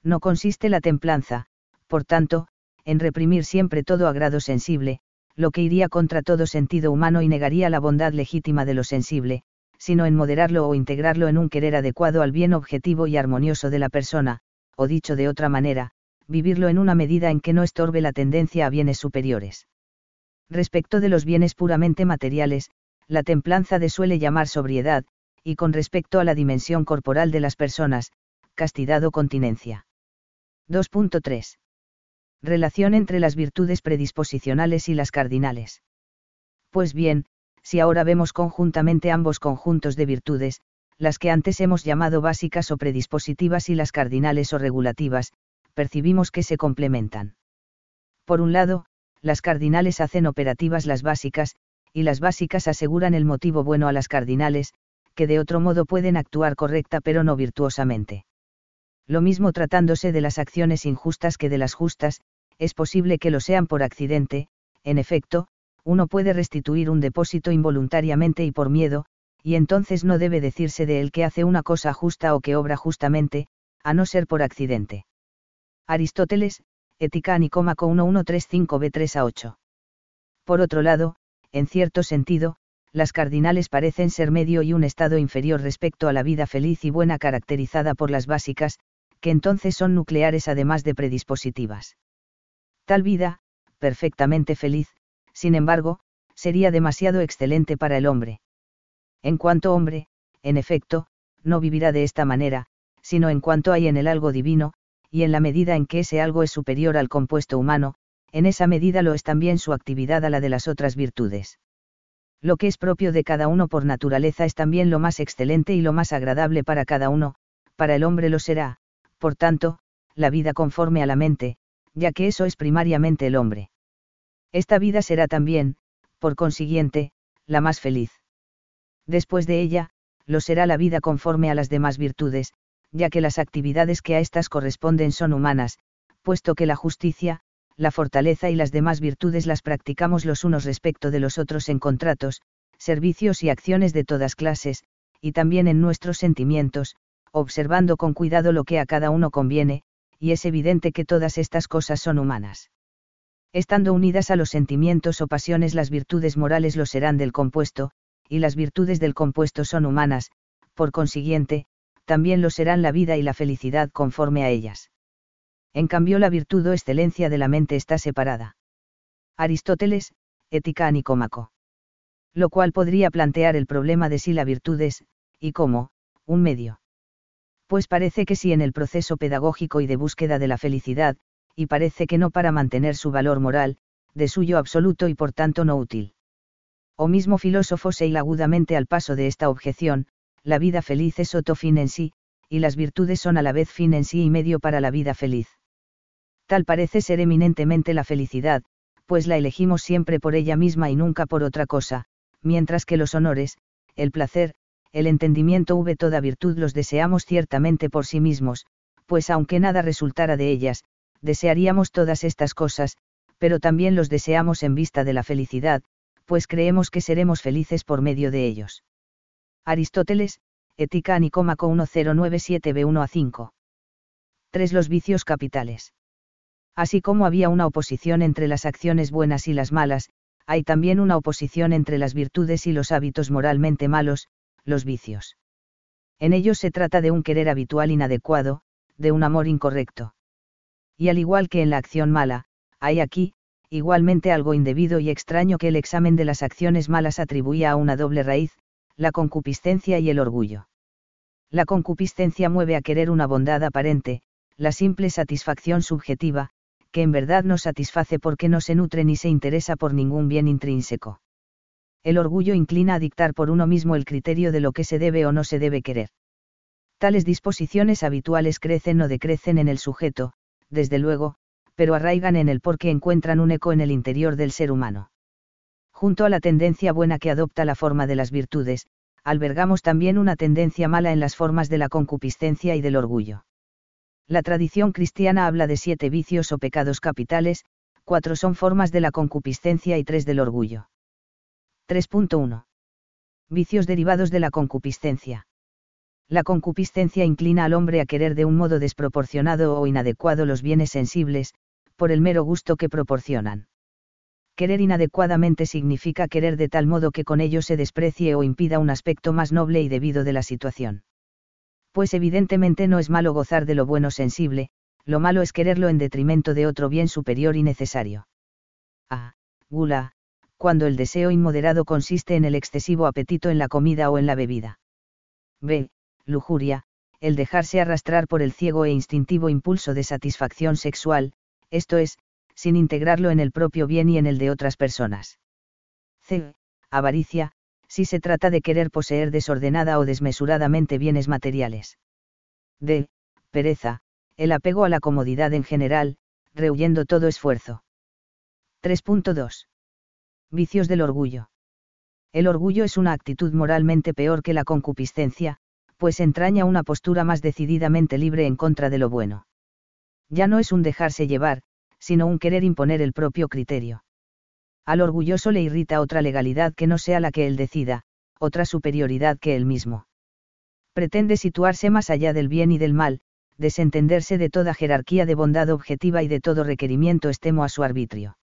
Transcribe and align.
No 0.01 0.21
consiste 0.21 0.69
la 0.69 0.79
templanza, 0.79 1.47
por 1.87 2.05
tanto, 2.05 2.47
en 2.85 2.99
reprimir 2.99 3.43
siempre 3.43 3.83
todo 3.83 4.07
agrado 4.07 4.39
sensible, 4.39 5.01
lo 5.35 5.51
que 5.51 5.61
iría 5.61 5.89
contra 5.89 6.21
todo 6.21 6.47
sentido 6.47 6.91
humano 6.91 7.21
y 7.21 7.27
negaría 7.27 7.69
la 7.69 7.79
bondad 7.79 8.13
legítima 8.13 8.65
de 8.65 8.73
lo 8.73 8.83
sensible, 8.83 9.43
sino 9.77 10.05
en 10.05 10.15
moderarlo 10.15 10.67
o 10.67 10.75
integrarlo 10.75 11.27
en 11.27 11.37
un 11.37 11.49
querer 11.49 11.75
adecuado 11.75 12.21
al 12.21 12.31
bien 12.31 12.53
objetivo 12.53 13.07
y 13.07 13.17
armonioso 13.17 13.69
de 13.69 13.79
la 13.79 13.89
persona, 13.89 14.39
o 14.77 14.87
dicho 14.87 15.15
de 15.15 15.27
otra 15.27 15.49
manera, 15.49 15.91
vivirlo 16.27 16.69
en 16.69 16.79
una 16.79 16.95
medida 16.95 17.29
en 17.29 17.41
que 17.41 17.53
no 17.53 17.63
estorbe 17.63 18.01
la 18.01 18.13
tendencia 18.13 18.65
a 18.65 18.69
bienes 18.69 18.97
superiores. 18.97 19.67
Respecto 20.49 20.99
de 20.99 21.09
los 21.09 21.25
bienes 21.25 21.55
puramente 21.55 22.05
materiales, 22.05 22.69
la 23.07 23.23
templanza 23.23 23.79
de 23.79 23.89
suele 23.89 24.19
llamar 24.19 24.47
sobriedad, 24.47 25.05
y 25.43 25.55
con 25.55 25.73
respecto 25.73 26.19
a 26.19 26.23
la 26.23 26.35
dimensión 26.35 26.85
corporal 26.85 27.31
de 27.31 27.39
las 27.39 27.55
personas, 27.55 28.11
castidad 28.55 29.03
o 29.03 29.11
continencia. 29.11 29.85
2.3. 30.69 31.57
Relación 32.41 32.93
entre 32.93 33.19
las 33.19 33.35
virtudes 33.35 33.81
predisposicionales 33.81 34.89
y 34.89 34.93
las 34.93 35.11
cardinales. 35.11 35.81
Pues 36.69 36.93
bien, 36.93 37.25
si 37.63 37.79
ahora 37.79 38.03
vemos 38.03 38.33
conjuntamente 38.33 39.11
ambos 39.11 39.39
conjuntos 39.39 39.95
de 39.95 40.05
virtudes, 40.05 40.61
las 40.97 41.19
que 41.19 41.31
antes 41.31 41.59
hemos 41.59 41.83
llamado 41.83 42.21
básicas 42.21 42.71
o 42.71 42.77
predispositivas 42.77 43.69
y 43.69 43.75
las 43.75 43.91
cardinales 43.91 44.53
o 44.53 44.57
regulativas, 44.57 45.33
percibimos 45.73 46.31
que 46.31 46.43
se 46.43 46.57
complementan. 46.57 47.35
Por 48.25 48.41
un 48.41 48.53
lado, 48.53 48.85
las 49.21 49.41
cardinales 49.41 49.99
hacen 49.99 50.27
operativas 50.27 50.85
las 50.85 51.01
básicas, 51.01 51.55
y 51.93 52.03
las 52.03 52.19
básicas 52.19 52.67
aseguran 52.67 53.13
el 53.13 53.25
motivo 53.25 53.63
bueno 53.63 53.87
a 53.87 53.91
las 53.91 54.07
cardinales, 54.07 54.73
que 55.15 55.27
de 55.27 55.39
otro 55.39 55.59
modo 55.59 55.85
pueden 55.85 56.17
actuar 56.17 56.55
correcta 56.55 57.01
pero 57.01 57.23
no 57.23 57.35
virtuosamente. 57.35 58.25
Lo 59.07 59.21
mismo 59.21 59.51
tratándose 59.51 60.11
de 60.11 60.21
las 60.21 60.39
acciones 60.39 60.85
injustas 60.85 61.37
que 61.37 61.49
de 61.49 61.57
las 61.57 61.73
justas, 61.73 62.21
es 62.57 62.73
posible 62.73 63.19
que 63.19 63.31
lo 63.31 63.39
sean 63.39 63.67
por 63.67 63.83
accidente, 63.83 64.47
en 64.83 64.97
efecto, 64.97 65.47
uno 65.83 66.07
puede 66.07 66.33
restituir 66.33 66.89
un 66.89 66.99
depósito 66.99 67.51
involuntariamente 67.51 68.43
y 68.43 68.51
por 68.51 68.69
miedo, 68.69 69.05
y 69.43 69.55
entonces 69.55 70.03
no 70.03 70.17
debe 70.17 70.41
decirse 70.41 70.87
de 70.87 71.01
él 71.01 71.11
que 71.11 71.23
hace 71.23 71.43
una 71.43 71.61
cosa 71.61 71.93
justa 71.93 72.33
o 72.33 72.39
que 72.39 72.55
obra 72.55 72.77
justamente, 72.77 73.47
a 73.83 73.93
no 73.93 74.07
ser 74.07 74.25
por 74.25 74.41
accidente. 74.41 75.05
Aristóteles, 75.85 76.63
Ética 76.97 77.37
Nicómaco 77.37 77.87
1135b3 77.87 79.17
a 79.17 79.25
8. 79.25 79.59
Por 80.45 80.61
otro 80.61 80.81
lado, 80.81 81.15
en 81.51 81.67
cierto 81.67 82.01
sentido, 82.01 82.55
las 82.91 83.13
cardinales 83.13 83.69
parecen 83.69 84.09
ser 84.09 84.31
medio 84.31 84.63
y 84.63 84.73
un 84.73 84.83
estado 84.83 85.19
inferior 85.19 85.61
respecto 85.61 86.07
a 86.07 86.13
la 86.13 86.23
vida 86.23 86.47
feliz 86.47 86.83
y 86.85 86.89
buena 86.89 87.19
caracterizada 87.19 87.93
por 87.93 88.09
las 88.09 88.25
básicas, 88.25 88.79
que 89.19 89.31
entonces 89.31 89.75
son 89.75 89.95
nucleares 89.95 90.47
además 90.47 90.83
de 90.83 90.95
predispositivas. 90.95 91.97
Tal 92.85 93.03
vida, 93.03 93.39
perfectamente 93.79 94.55
feliz, 94.55 94.89
sin 95.33 95.55
embargo, 95.55 95.99
sería 96.35 96.71
demasiado 96.71 97.21
excelente 97.21 97.77
para 97.77 97.97
el 97.97 98.05
hombre. 98.05 98.41
En 99.21 99.37
cuanto 99.37 99.73
hombre, 99.73 100.07
en 100.43 100.57
efecto, 100.57 101.07
no 101.43 101.59
vivirá 101.59 101.91
de 101.91 102.03
esta 102.03 102.25
manera, 102.25 102.67
sino 103.01 103.29
en 103.29 103.41
cuanto 103.41 103.71
hay 103.71 103.87
en 103.87 103.97
él 103.97 104.07
algo 104.07 104.31
divino, 104.31 104.73
y 105.09 105.23
en 105.23 105.31
la 105.31 105.39
medida 105.39 105.75
en 105.75 105.85
que 105.85 105.99
ese 105.99 106.21
algo 106.21 106.43
es 106.43 106.51
superior 106.51 106.97
al 106.97 107.09
compuesto 107.09 107.57
humano, 107.57 107.95
en 108.31 108.45
esa 108.45 108.67
medida 108.67 109.01
lo 109.01 109.13
es 109.13 109.23
también 109.23 109.57
su 109.57 109.73
actividad 109.73 110.25
a 110.25 110.29
la 110.29 110.41
de 110.41 110.49
las 110.49 110.67
otras 110.67 110.95
virtudes. 110.95 111.59
Lo 112.41 112.57
que 112.57 112.67
es 112.67 112.77
propio 112.77 113.11
de 113.11 113.23
cada 113.23 113.47
uno 113.47 113.67
por 113.67 113.85
naturaleza 113.85 114.45
es 114.45 114.55
también 114.55 114.89
lo 114.89 114.99
más 114.99 115.19
excelente 115.19 115.73
y 115.73 115.81
lo 115.81 115.93
más 115.93 116.11
agradable 116.13 116.63
para 116.63 116.85
cada 116.85 117.09
uno, 117.09 117.35
para 117.75 117.95
el 117.95 118.03
hombre 118.03 118.29
lo 118.29 118.39
será, 118.39 118.77
por 119.25 119.35
tanto, 119.35 119.79
la 120.13 120.29
vida 120.29 120.53
conforme 120.53 121.01
a 121.01 121.07
la 121.07 121.15
mente, 121.15 121.57
ya 121.95 122.11
que 122.11 122.27
eso 122.27 122.45
es 122.45 122.55
primariamente 122.55 123.25
el 123.25 123.35
hombre. 123.35 123.71
Esta 124.51 124.77
vida 124.77 125.01
será 125.01 125.25
también, 125.25 125.77
por 126.19 126.35
consiguiente, 126.35 127.11
la 127.47 127.59
más 127.59 127.79
feliz. 127.79 128.11
Después 129.07 129.47
de 129.47 129.61
ella, 129.61 129.89
lo 130.27 130.41
será 130.41 130.67
la 130.67 130.77
vida 130.77 130.99
conforme 131.01 131.49
a 131.49 131.55
las 131.55 131.69
demás 131.69 131.97
virtudes, 131.97 132.53
ya 132.91 133.09
que 133.09 133.19
las 133.19 133.39
actividades 133.39 134.03
que 134.03 134.13
a 134.13 134.19
éstas 134.19 134.47
corresponden 134.47 135.11
son 135.11 135.33
humanas, 135.33 135.79
puesto 136.21 136.53
que 136.53 136.67
la 136.67 136.75
justicia, 136.75 137.39
la 137.77 137.89
fortaleza 137.89 138.51
y 138.51 138.55
las 138.55 138.71
demás 138.71 138.99
virtudes 138.99 139.47
las 139.47 139.63
practicamos 139.63 140.23
los 140.25 140.43
unos 140.43 140.65
respecto 140.65 141.09
de 141.09 141.19
los 141.19 141.39
otros 141.39 141.67
en 141.69 141.79
contratos, 141.79 142.43
servicios 142.77 143.41
y 143.41 143.49
acciones 143.49 143.91
de 143.91 144.03
todas 144.03 144.35
clases, 144.35 144.83
y 145.19 145.31
también 145.31 145.67
en 145.67 145.81
nuestros 145.81 146.19
sentimientos, 146.19 146.95
observando 147.35 147.97
con 147.97 148.13
cuidado 148.13 148.53
lo 148.53 148.63
que 148.63 148.79
a 148.79 148.85
cada 148.85 149.09
uno 149.09 149.29
conviene, 149.29 149.83
y 150.19 150.31
es 150.31 150.45
evidente 150.45 150.93
que 150.93 151.03
todas 151.03 151.37
estas 151.37 151.67
cosas 151.67 151.99
son 151.99 152.17
humanas. 152.17 152.71
Estando 153.51 153.93
unidas 153.93 154.31
a 154.31 154.37
los 154.37 154.49
sentimientos 154.49 155.19
o 155.19 155.27
pasiones 155.27 155.75
las 155.75 155.89
virtudes 155.89 156.37
morales 156.37 156.77
lo 156.77 156.85
serán 156.85 157.17
del 157.17 157.33
compuesto, 157.33 157.91
y 158.29 158.39
las 158.39 158.55
virtudes 158.55 159.01
del 159.01 159.13
compuesto 159.13 159.65
son 159.65 159.85
humanas, 159.85 160.31
por 160.75 160.93
consiguiente, 160.93 161.65
también 162.05 162.41
lo 162.41 162.49
serán 162.49 162.81
la 162.81 162.93
vida 162.93 163.17
y 163.17 163.21
la 163.21 163.33
felicidad 163.33 163.89
conforme 163.91 164.43
a 164.43 164.49
ellas. 164.49 164.91
En 165.73 165.87
cambio 165.87 166.19
la 166.19 166.29
virtud 166.29 166.65
o 166.67 166.71
excelencia 166.71 167.29
de 167.29 167.37
la 167.37 167.49
mente 167.49 167.75
está 167.75 167.97
separada. 167.97 168.55
Aristóteles, 169.35 170.13
Ética 170.51 170.87
a 170.87 170.91
Nicómaco. 170.91 171.51
Lo 172.33 172.47
cual 172.47 172.71
podría 172.71 173.11
plantear 173.11 173.57
el 173.57 173.65
problema 173.65 174.07
de 174.07 174.19
si 174.19 174.31
la 174.31 174.45
virtud 174.45 174.79
es, 174.79 175.03
y 175.39 175.51
cómo, 175.51 175.89
un 176.25 176.41
medio. 176.41 176.79
Pues 177.67 177.87
parece 177.87 178.25
que 178.25 178.35
sí 178.35 178.53
en 178.53 178.61
el 178.61 178.73
proceso 178.73 179.17
pedagógico 179.17 179.81
y 179.81 179.87
de 179.87 179.95
búsqueda 179.95 180.39
de 180.39 180.47
la 180.47 180.57
felicidad, 180.57 181.17
y 181.55 181.65
parece 181.65 182.05
que 182.05 182.17
no 182.17 182.29
para 182.29 182.51
mantener 182.51 182.95
su 182.95 183.11
valor 183.11 183.39
moral, 183.39 183.77
de 184.13 184.27
suyo 184.27 184.57
absoluto 184.57 185.07
y 185.07 185.15
por 185.15 185.31
tanto 185.31 185.65
no 185.65 185.75
útil. 185.75 186.13
O 186.95 187.07
mismo 187.07 187.37
filósofo 187.37 187.91
se 187.91 188.07
hila 188.07 188.19
agudamente 188.19 188.77
al 188.77 188.85
paso 188.85 189.15
de 189.15 189.27
esta 189.27 189.49
objeción, 189.49 190.07
la 190.43 190.59
vida 190.59 190.81
feliz 190.81 191.19
es 191.19 191.33
otro 191.33 191.55
fin 191.55 191.77
en 191.77 191.89
sí, 191.89 192.13
y 192.49 192.59
las 192.59 192.75
virtudes 192.75 193.19
son 193.19 193.37
a 193.37 193.41
la 193.41 193.51
vez 193.51 193.69
fin 193.69 193.93
en 193.93 194.05
sí 194.05 194.23
y 194.23 194.29
medio 194.29 194.59
para 194.59 194.79
la 194.79 194.91
vida 194.91 195.13
feliz. 195.13 195.49
Tal 196.45 196.63
parece 196.63 197.01
ser 197.01 197.19
eminentemente 197.19 197.93
la 197.93 198.03
felicidad, 198.03 198.63
pues 199.07 199.27
la 199.27 199.37
elegimos 199.37 199.81
siempre 199.81 200.19
por 200.19 200.35
ella 200.35 200.55
misma 200.55 200.89
y 200.89 200.95
nunca 200.95 201.25
por 201.25 201.43
otra 201.43 201.65
cosa, 201.65 202.05
mientras 202.41 202.85
que 202.85 202.97
los 202.97 203.15
honores, 203.15 203.57
el 203.95 204.11
placer, 204.11 204.53
el 204.95 205.07
entendimiento 205.07 205.75
v 205.75 205.97
toda 205.97 206.21
virtud 206.21 206.57
los 206.57 206.73
deseamos 206.73 207.25
ciertamente 207.25 207.89
por 207.89 208.05
sí 208.05 208.21
mismos, 208.21 208.65
pues 209.05 209.29
aunque 209.29 209.59
nada 209.59 209.81
resultara 209.81 210.37
de 210.37 210.49
ellas, 210.49 210.85
desearíamos 211.21 211.91
todas 211.91 212.23
estas 212.23 212.53
cosas, 212.53 212.95
pero 213.37 213.59
también 213.59 213.97
los 213.97 214.07
deseamos 214.07 214.63
en 214.63 214.73
vista 214.73 215.03
de 215.03 215.11
la 215.11 215.23
felicidad, 215.23 215.83
pues 216.23 216.47
creemos 216.47 216.91
que 216.91 217.01
seremos 217.01 217.41
felices 217.41 217.83
por 217.83 218.01
medio 218.01 218.31
de 218.31 218.45
ellos. 218.45 218.85
Aristóteles, 219.65 220.39
Ética 220.77 221.19
Nicómaco 221.19 221.69
1097b1 221.69 223.03
a 223.03 223.07
5. 223.07 223.53
3. 224.51 224.71
Los 224.71 224.87
vicios 224.87 225.25
capitales. 225.25 225.93
Así 226.73 227.01
como 227.01 227.25
había 227.25 227.49
una 227.49 227.67
oposición 227.67 228.21
entre 228.21 228.47
las 228.47 228.65
acciones 228.65 229.11
buenas 229.11 229.49
y 229.49 229.53
las 229.53 229.73
malas, 229.73 230.09
hay 230.47 230.63
también 230.63 231.01
una 231.01 231.17
oposición 231.17 231.73
entre 231.73 231.97
las 231.97 232.13
virtudes 232.13 232.65
y 232.65 232.71
los 232.71 232.93
hábitos 232.93 233.29
moralmente 233.29 233.89
malos, 233.89 234.29
los 234.65 234.83
vicios. 234.83 235.37
En 236.19 236.33
ellos 236.33 236.57
se 236.57 236.71
trata 236.71 237.01
de 237.01 237.11
un 237.11 237.23
querer 237.23 237.49
habitual 237.49 237.91
inadecuado, 237.91 238.61
de 238.97 239.11
un 239.11 239.23
amor 239.23 239.47
incorrecto. 239.47 240.15
Y 240.97 241.09
al 241.09 241.17
igual 241.17 241.49
que 241.49 241.61
en 241.61 241.69
la 241.69 241.77
acción 241.77 242.11
mala, 242.11 242.45
hay 242.79 242.99
aquí, 242.99 243.33
igualmente 243.69 244.31
algo 244.31 244.53
indebido 244.53 244.99
y 244.99 245.09
extraño 245.09 245.57
que 245.57 245.67
el 245.67 245.75
examen 245.75 246.15
de 246.15 246.25
las 246.25 246.41
acciones 246.43 246.89
malas 246.89 247.19
atribuía 247.19 247.71
a 247.71 247.75
una 247.75 247.95
doble 247.95 248.23
raíz, 248.23 248.51
la 248.95 249.11
concupiscencia 249.11 249.99
y 249.99 250.09
el 250.09 250.19
orgullo. 250.19 250.67
La 251.51 251.65
concupiscencia 251.65 252.49
mueve 252.49 252.75
a 252.75 252.81
querer 252.81 253.09
una 253.09 253.27
bondad 253.27 253.63
aparente, 253.63 254.21
la 254.57 254.71
simple 254.71 255.09
satisfacción 255.09 255.81
subjetiva, 255.81 256.49
que 256.91 257.01
en 257.01 257.11
verdad 257.11 257.43
no 257.43 257.57
satisface 257.57 258.19
porque 258.19 258.47
no 258.47 258.61
se 258.61 258.75
nutre 258.75 259.03
ni 259.03 259.17
se 259.17 259.27
interesa 259.27 259.75
por 259.75 259.93
ningún 259.93 260.29
bien 260.29 260.47
intrínseco. 260.47 261.19
El 262.05 262.19
orgullo 262.19 262.53
inclina 262.53 262.93
a 262.93 262.99
dictar 262.99 263.33
por 263.33 263.49
uno 263.49 263.65
mismo 263.65 263.95
el 263.95 264.05
criterio 264.05 264.51
de 264.51 264.59
lo 264.59 264.73
que 264.73 264.83
se 264.83 264.99
debe 264.99 265.25
o 265.25 265.31
no 265.31 265.43
se 265.43 265.57
debe 265.57 265.81
querer. 265.81 266.09
Tales 266.99 267.25
disposiciones 267.25 268.03
habituales 268.03 268.59
crecen 268.59 269.01
o 269.01 269.07
decrecen 269.07 269.57
en 269.57 269.67
el 269.67 269.79
sujeto, 269.79 270.33
desde 270.69 270.99
luego, 270.99 271.33
pero 271.73 271.95
arraigan 271.95 272.35
en 272.35 272.47
el 272.47 272.61
porque 272.61 272.91
encuentran 272.91 273.39
un 273.39 273.49
eco 273.49 273.73
en 273.73 273.81
el 273.81 273.89
interior 273.89 274.35
del 274.35 274.51
ser 274.51 274.71
humano. 274.71 275.09
Junto 275.91 276.25
a 276.25 276.29
la 276.29 276.39
tendencia 276.39 276.93
buena 276.93 277.17
que 277.17 277.31
adopta 277.31 277.65
la 277.65 277.73
forma 277.73 278.05
de 278.05 278.15
las 278.15 278.29
virtudes, 278.29 278.85
albergamos 279.23 279.81
también 279.81 280.19
una 280.19 280.35
tendencia 280.35 280.87
mala 280.87 281.11
en 281.11 281.19
las 281.19 281.35
formas 281.35 281.69
de 281.69 281.79
la 281.79 281.89
concupiscencia 281.89 282.75
y 282.75 282.81
del 282.81 282.97
orgullo. 282.97 283.45
La 284.27 284.43
tradición 284.43 284.91
cristiana 284.91 285.47
habla 285.47 285.65
de 285.65 285.77
siete 285.77 286.11
vicios 286.11 286.51
o 286.51 286.59
pecados 286.59 286.99
capitales, 286.99 287.65
cuatro 288.03 288.35
son 288.35 288.53
formas 288.53 288.91
de 288.91 289.01
la 289.01 289.09
concupiscencia 289.09 289.97
y 289.97 290.03
tres 290.03 290.27
del 290.27 290.39
orgullo. 290.39 290.87
3.1. 291.87 292.65
Vicios 293.49 293.87
derivados 293.87 294.31
de 294.31 294.39
la 294.39 294.51
concupiscencia. 294.51 295.47
La 296.27 296.43
concupiscencia 296.43 297.25
inclina 297.25 297.65
al 297.65 297.73
hombre 297.73 298.01
a 298.01 298.05
querer 298.05 298.35
de 298.35 298.45
un 298.45 298.57
modo 298.57 298.79
desproporcionado 298.79 299.79
o 299.79 299.85
inadecuado 299.85 300.45
los 300.45 300.61
bienes 300.61 300.89
sensibles, 300.89 301.53
por 301.95 302.11
el 302.11 302.21
mero 302.21 302.43
gusto 302.43 302.75
que 302.75 302.89
proporcionan. 302.89 303.67
Querer 304.55 304.81
inadecuadamente 304.81 305.65
significa 305.65 306.27
querer 306.27 306.57
de 306.57 306.69
tal 306.69 306.87
modo 306.87 307.11
que 307.11 307.23
con 307.23 307.41
ello 307.41 307.61
se 307.61 307.77
desprecie 307.77 308.35
o 308.35 308.43
impida 308.43 308.79
un 308.79 308.89
aspecto 308.89 309.33
más 309.33 309.51
noble 309.51 309.81
y 309.81 309.89
debido 309.89 310.23
de 310.23 310.33
la 310.33 310.43
situación 310.43 311.03
pues 311.95 312.13
evidentemente 312.13 312.89
no 312.89 312.99
es 312.99 313.09
malo 313.09 313.31
gozar 313.31 313.65
de 313.65 313.73
lo 313.73 313.85
bueno 313.85 314.11
sensible, 314.11 314.67
lo 315.05 315.21
malo 315.21 315.41
es 315.41 315.53
quererlo 315.53 315.87
en 315.87 315.97
detrimento 315.97 316.53
de 316.53 316.67
otro 316.67 316.89
bien 316.89 317.07
superior 317.07 317.55
y 317.55 317.63
necesario. 317.63 318.27
A. 319.09 319.35
Gula, 319.69 320.11
cuando 320.57 320.87
el 320.87 320.95
deseo 320.95 321.31
inmoderado 321.31 321.85
consiste 321.85 322.35
en 322.35 322.45
el 322.45 322.55
excesivo 322.55 323.07
apetito 323.07 323.49
en 323.49 323.57
la 323.57 323.67
comida 323.67 324.09
o 324.09 324.17
en 324.17 324.25
la 324.25 324.35
bebida. 324.35 324.79
B. 325.61 325.89
Lujuria, 326.25 326.83
el 327.19 327.35
dejarse 327.35 327.81
arrastrar 327.81 328.27
por 328.27 328.41
el 328.41 328.51
ciego 328.51 328.85
e 328.85 328.91
instintivo 328.91 329.49
impulso 329.49 329.93
de 329.93 330.03
satisfacción 330.03 330.75
sexual, 330.75 331.33
esto 331.69 331.97
es, 331.97 332.17
sin 332.55 332.75
integrarlo 332.75 333.31
en 333.31 333.39
el 333.39 333.51
propio 333.51 333.87
bien 333.87 334.09
y 334.09 334.17
en 334.17 334.27
el 334.27 334.37
de 334.37 334.49
otras 334.49 334.77
personas. 334.77 335.39
C. 336.21 336.53
Avaricia, 336.89 337.51
si 337.87 338.05
se 338.05 338.19
trata 338.19 338.49
de 338.49 338.61
querer 338.61 338.91
poseer 338.91 339.31
desordenada 339.31 339.99
o 339.99 340.05
desmesuradamente 340.05 340.97
bienes 340.97 341.27
materiales. 341.27 341.97
D. 342.79 343.07
Pereza, 343.51 344.01
el 344.37 344.51
apego 344.51 344.85
a 344.85 344.89
la 344.89 344.99
comodidad 344.99 345.53
en 345.53 345.63
general, 345.63 346.17
rehuyendo 346.53 347.05
todo 347.05 347.27
esfuerzo. 347.27 347.83
3.2. 348.81 349.67
Vicios 350.55 350.87
del 350.87 351.01
orgullo. 351.01 351.49
El 352.31 352.47
orgullo 352.47 352.85
es 352.85 352.95
una 352.95 353.11
actitud 353.11 353.51
moralmente 353.51 354.13
peor 354.13 354.41
que 354.41 354.53
la 354.53 354.63
concupiscencia, 354.63 355.57
pues 355.97 356.21
entraña 356.21 356.63
una 356.63 356.83
postura 356.83 357.25
más 357.25 357.41
decididamente 357.41 358.17
libre 358.17 358.47
en 358.47 358.55
contra 358.55 358.89
de 358.89 358.97
lo 358.97 359.09
bueno. 359.09 359.47
Ya 360.29 360.47
no 360.47 360.59
es 360.59 360.71
un 360.71 360.81
dejarse 360.81 361.27
llevar, 361.27 361.61
sino 361.99 362.25
un 362.25 362.39
querer 362.39 362.63
imponer 362.63 363.01
el 363.01 363.11
propio 363.11 363.49
criterio. 363.49 364.05
Al 364.85 365.01
orgulloso 365.01 365.51
le 365.51 365.61
irrita 365.61 365.99
otra 365.99 366.21
legalidad 366.21 366.73
que 366.73 366.87
no 366.87 366.99
sea 366.99 367.19
la 367.19 367.31
que 367.31 367.47
él 367.47 367.57
decida, 367.57 368.03
otra 368.39 368.63
superioridad 368.63 369.37
que 369.37 369.57
él 369.57 369.65
mismo. 369.65 370.07
Pretende 370.93 371.35
situarse 371.35 371.89
más 371.89 372.09
allá 372.09 372.31
del 372.31 372.47
bien 372.47 372.71
y 372.71 372.77
del 372.77 372.93
mal, 372.93 373.19
desentenderse 373.57 374.37
de 374.37 374.49
toda 374.49 374.73
jerarquía 374.73 375.25
de 375.25 375.35
bondad 375.35 375.69
objetiva 375.69 376.23
y 376.23 376.29
de 376.29 376.39
todo 376.39 376.63
requerimiento 376.63 377.27
estemo 377.27 377.65
a 377.65 377.69
su 377.69 377.83
arbitrio. 377.83 378.37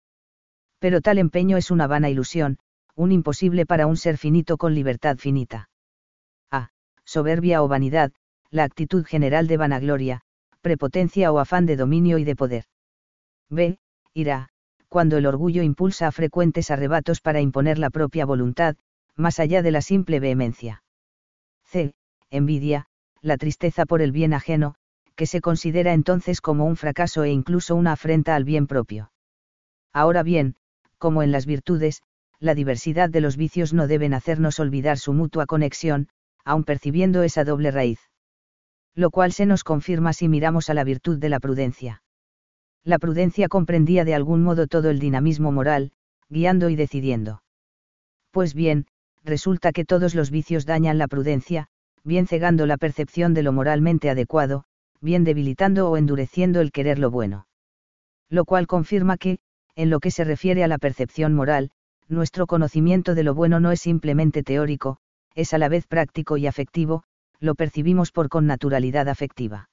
Pero 0.80 1.00
tal 1.00 1.18
empeño 1.18 1.56
es 1.56 1.70
una 1.70 1.86
vana 1.86 2.10
ilusión, 2.10 2.58
un 2.96 3.12
imposible 3.12 3.66
para 3.66 3.86
un 3.86 3.96
ser 3.96 4.16
finito 4.18 4.56
con 4.56 4.74
libertad 4.74 5.18
finita. 5.18 5.68
A. 6.50 6.70
Soberbia 7.04 7.62
o 7.62 7.68
vanidad, 7.68 8.12
la 8.50 8.64
actitud 8.64 9.04
general 9.04 9.46
de 9.46 9.56
vanagloria, 9.58 10.22
prepotencia 10.62 11.30
o 11.32 11.38
afán 11.38 11.66
de 11.66 11.76
dominio 11.76 12.18
y 12.18 12.24
de 12.24 12.34
poder. 12.34 12.64
B. 13.48 13.78
Ira, 14.14 14.48
cuando 14.88 15.18
el 15.18 15.26
orgullo 15.26 15.62
impulsa 15.62 16.08
a 16.08 16.12
frecuentes 16.12 16.70
arrebatos 16.70 17.20
para 17.20 17.40
imponer 17.40 17.78
la 17.78 17.90
propia 17.90 18.26
voluntad, 18.26 18.76
más 19.16 19.38
allá 19.38 19.62
de 19.62 19.70
la 19.70 19.82
simple 19.82 20.18
vehemencia. 20.18 20.82
C. 21.64 21.94
Envidia, 22.30 22.86
la 23.20 23.36
tristeza 23.36 23.86
por 23.86 24.02
el 24.02 24.12
bien 24.12 24.34
ajeno, 24.34 24.74
que 25.14 25.26
se 25.26 25.40
considera 25.40 25.92
entonces 25.92 26.40
como 26.40 26.64
un 26.64 26.76
fracaso 26.76 27.22
e 27.24 27.30
incluso 27.30 27.76
una 27.76 27.92
afrenta 27.92 28.34
al 28.34 28.44
bien 28.44 28.66
propio. 28.66 29.12
Ahora 29.92 30.22
bien, 30.22 30.56
como 31.00 31.24
en 31.24 31.32
las 31.32 31.46
virtudes, 31.46 32.02
la 32.38 32.54
diversidad 32.54 33.10
de 33.10 33.20
los 33.20 33.36
vicios 33.36 33.72
no 33.72 33.88
deben 33.88 34.14
hacernos 34.14 34.60
olvidar 34.60 34.98
su 34.98 35.12
mutua 35.12 35.46
conexión, 35.46 36.06
aun 36.44 36.62
percibiendo 36.62 37.24
esa 37.24 37.42
doble 37.42 37.72
raíz. 37.72 37.98
Lo 38.94 39.10
cual 39.10 39.32
se 39.32 39.46
nos 39.46 39.64
confirma 39.64 40.12
si 40.12 40.28
miramos 40.28 40.70
a 40.70 40.74
la 40.74 40.84
virtud 40.84 41.18
de 41.18 41.28
la 41.28 41.40
prudencia 41.40 42.02
la 42.84 42.98
prudencia 42.98 43.48
comprendía 43.48 44.04
de 44.04 44.14
algún 44.14 44.42
modo 44.42 44.66
todo 44.66 44.90
el 44.90 44.98
dinamismo 44.98 45.52
moral, 45.52 45.92
guiando 46.28 46.70
y 46.70 46.76
decidiendo. 46.76 47.42
Pues 48.30 48.54
bien, 48.54 48.86
resulta 49.22 49.72
que 49.72 49.84
todos 49.84 50.14
los 50.14 50.30
vicios 50.30 50.64
dañan 50.64 50.96
la 50.96 51.08
prudencia, 51.08 51.66
bien 52.04 52.26
cegando 52.26 52.66
la 52.66 52.78
percepción 52.78 53.34
de 53.34 53.42
lo 53.42 53.52
moralmente 53.52 54.08
adecuado, 54.08 54.64
bien 55.00 55.24
debilitando 55.24 55.90
o 55.90 55.96
endureciendo 55.96 56.60
el 56.60 56.72
querer 56.72 56.98
lo 56.98 57.10
bueno. 57.10 57.46
Lo 58.30 58.44
cual 58.44 58.66
confirma 58.66 59.18
que, 59.18 59.40
en 59.76 59.90
lo 59.90 60.00
que 60.00 60.10
se 60.10 60.24
refiere 60.24 60.64
a 60.64 60.68
la 60.68 60.78
percepción 60.78 61.34
moral, 61.34 61.70
nuestro 62.08 62.46
conocimiento 62.46 63.14
de 63.14 63.22
lo 63.22 63.34
bueno 63.34 63.60
no 63.60 63.72
es 63.72 63.80
simplemente 63.80 64.42
teórico, 64.42 64.98
es 65.34 65.54
a 65.54 65.58
la 65.58 65.68
vez 65.68 65.86
práctico 65.86 66.36
y 66.36 66.46
afectivo, 66.46 67.04
lo 67.38 67.54
percibimos 67.54 68.12
por 68.12 68.28
connaturalidad 68.28 69.08
afectiva. 69.08 69.70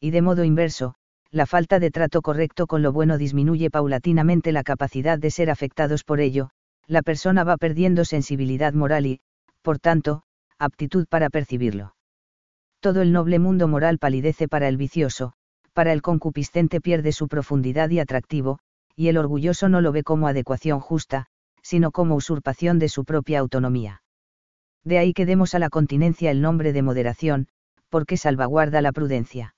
Y 0.00 0.10
de 0.10 0.22
modo 0.22 0.44
inverso, 0.44 0.94
la 1.30 1.46
falta 1.46 1.78
de 1.78 1.90
trato 1.90 2.22
correcto 2.22 2.66
con 2.66 2.82
lo 2.82 2.92
bueno 2.92 3.18
disminuye 3.18 3.70
paulatinamente 3.70 4.50
la 4.52 4.64
capacidad 4.64 5.18
de 5.18 5.30
ser 5.30 5.50
afectados 5.50 6.02
por 6.02 6.20
ello, 6.20 6.50
la 6.86 7.02
persona 7.02 7.44
va 7.44 7.56
perdiendo 7.56 8.04
sensibilidad 8.04 8.72
moral 8.72 9.06
y, 9.06 9.20
por 9.62 9.78
tanto, 9.78 10.22
aptitud 10.58 11.06
para 11.08 11.30
percibirlo. 11.30 11.94
Todo 12.80 13.02
el 13.02 13.12
noble 13.12 13.38
mundo 13.38 13.68
moral 13.68 13.98
palidece 13.98 14.48
para 14.48 14.66
el 14.66 14.76
vicioso, 14.76 15.34
para 15.72 15.92
el 15.92 16.02
concupiscente 16.02 16.80
pierde 16.80 17.12
su 17.12 17.28
profundidad 17.28 17.90
y 17.90 18.00
atractivo, 18.00 18.58
y 19.00 19.08
el 19.08 19.16
orgulloso 19.16 19.68
no 19.68 19.80
lo 19.80 19.92
ve 19.92 20.02
como 20.02 20.28
adecuación 20.28 20.80
justa, 20.80 21.26
sino 21.62 21.90
como 21.90 22.16
usurpación 22.16 22.78
de 22.78 22.88
su 22.88 23.04
propia 23.04 23.38
autonomía. 23.38 24.02
De 24.84 24.98
ahí 24.98 25.12
que 25.14 25.24
demos 25.24 25.54
a 25.54 25.58
la 25.58 25.70
continencia 25.70 26.30
el 26.30 26.42
nombre 26.42 26.72
de 26.72 26.82
moderación, 26.82 27.48
porque 27.88 28.16
salvaguarda 28.16 28.82
la 28.82 28.92
prudencia 28.92 29.54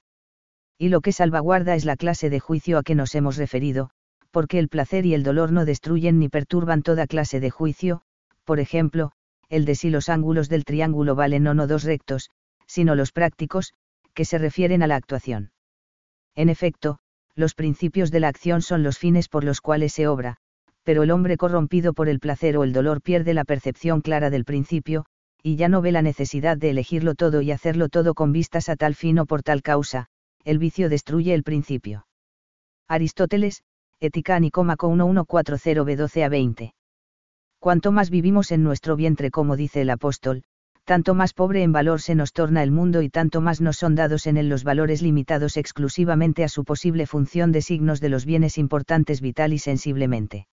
y 0.82 0.88
lo 0.88 1.00
que 1.00 1.12
salvaguarda 1.12 1.76
es 1.76 1.84
la 1.84 1.94
clase 1.94 2.28
de 2.28 2.40
juicio 2.40 2.76
a 2.76 2.82
que 2.82 2.96
nos 2.96 3.14
hemos 3.14 3.36
referido, 3.36 3.90
porque 4.32 4.58
el 4.58 4.68
placer 4.68 5.06
y 5.06 5.14
el 5.14 5.22
dolor 5.22 5.52
no 5.52 5.64
destruyen 5.64 6.18
ni 6.18 6.28
perturban 6.28 6.82
toda 6.82 7.06
clase 7.06 7.38
de 7.38 7.50
juicio, 7.50 8.02
por 8.42 8.58
ejemplo, 8.58 9.12
el 9.48 9.64
de 9.64 9.76
si 9.76 9.90
los 9.90 10.08
ángulos 10.08 10.48
del 10.48 10.64
triángulo 10.64 11.14
valen 11.14 11.46
o 11.46 11.54
no 11.54 11.68
dos 11.68 11.84
rectos, 11.84 12.30
sino 12.66 12.96
los 12.96 13.12
prácticos, 13.12 13.74
que 14.12 14.24
se 14.24 14.38
refieren 14.38 14.82
a 14.82 14.88
la 14.88 14.96
actuación. 14.96 15.52
En 16.34 16.48
efecto, 16.48 16.98
los 17.34 17.54
principios 17.54 18.10
de 18.10 18.20
la 18.20 18.28
acción 18.28 18.62
son 18.62 18.82
los 18.82 18.98
fines 18.98 19.28
por 19.28 19.44
los 19.44 19.60
cuales 19.60 19.92
se 19.92 20.06
obra, 20.06 20.36
pero 20.82 21.02
el 21.02 21.10
hombre 21.10 21.36
corrompido 21.36 21.92
por 21.92 22.08
el 22.08 22.20
placer 22.20 22.56
o 22.56 22.64
el 22.64 22.72
dolor 22.72 23.00
pierde 23.00 23.34
la 23.34 23.44
percepción 23.44 24.00
clara 24.00 24.30
del 24.30 24.44
principio, 24.44 25.06
y 25.42 25.56
ya 25.56 25.68
no 25.68 25.80
ve 25.80 25.92
la 25.92 26.02
necesidad 26.02 26.56
de 26.56 26.70
elegirlo 26.70 27.14
todo 27.14 27.40
y 27.40 27.50
hacerlo 27.50 27.88
todo 27.88 28.14
con 28.14 28.32
vistas 28.32 28.68
a 28.68 28.76
tal 28.76 28.94
fin 28.94 29.18
o 29.18 29.26
por 29.26 29.42
tal 29.42 29.62
causa, 29.62 30.06
el 30.44 30.58
vicio 30.58 30.88
destruye 30.88 31.34
el 31.34 31.42
principio. 31.42 32.06
Aristóteles, 32.88 33.62
Ética 34.00 34.38
Nicómaco 34.40 34.90
1140b12 34.90 36.24
a 36.24 36.28
20. 36.28 36.74
Cuanto 37.58 37.92
más 37.92 38.10
vivimos 38.10 38.50
en 38.50 38.64
nuestro 38.64 38.96
vientre, 38.96 39.30
como 39.30 39.56
dice 39.56 39.82
el 39.82 39.90
apóstol, 39.90 40.42
tanto 40.92 41.14
más 41.14 41.32
pobre 41.32 41.62
en 41.62 41.72
valor 41.72 42.02
se 42.02 42.14
nos 42.14 42.34
torna 42.34 42.62
el 42.62 42.70
mundo 42.70 43.00
y 43.00 43.08
tanto 43.08 43.40
más 43.40 43.62
nos 43.62 43.78
son 43.78 43.94
dados 43.94 44.26
en 44.26 44.36
él 44.36 44.50
los 44.50 44.62
valores 44.62 45.00
limitados 45.00 45.56
exclusivamente 45.56 46.44
a 46.44 46.48
su 46.48 46.66
posible 46.66 47.06
función 47.06 47.50
de 47.50 47.62
signos 47.62 47.98
de 48.02 48.10
los 48.10 48.26
bienes 48.26 48.58
importantes 48.58 49.22
vital 49.22 49.54
y 49.54 49.58
sensiblemente. 49.58 50.48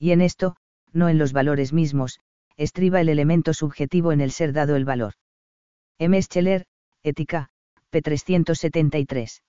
Y 0.00 0.10
en 0.10 0.20
esto, 0.20 0.56
no 0.92 1.08
en 1.08 1.16
los 1.16 1.32
valores 1.32 1.72
mismos, 1.72 2.18
estriba 2.56 3.00
el 3.00 3.08
elemento 3.08 3.54
subjetivo 3.54 4.10
en 4.10 4.20
el 4.20 4.32
ser 4.32 4.52
dado 4.52 4.74
el 4.74 4.84
valor. 4.84 5.12
M. 5.96 6.20
Scheller, 6.20 6.66
Ética, 7.04 7.50
p. 7.90 8.02
373. 8.02 9.44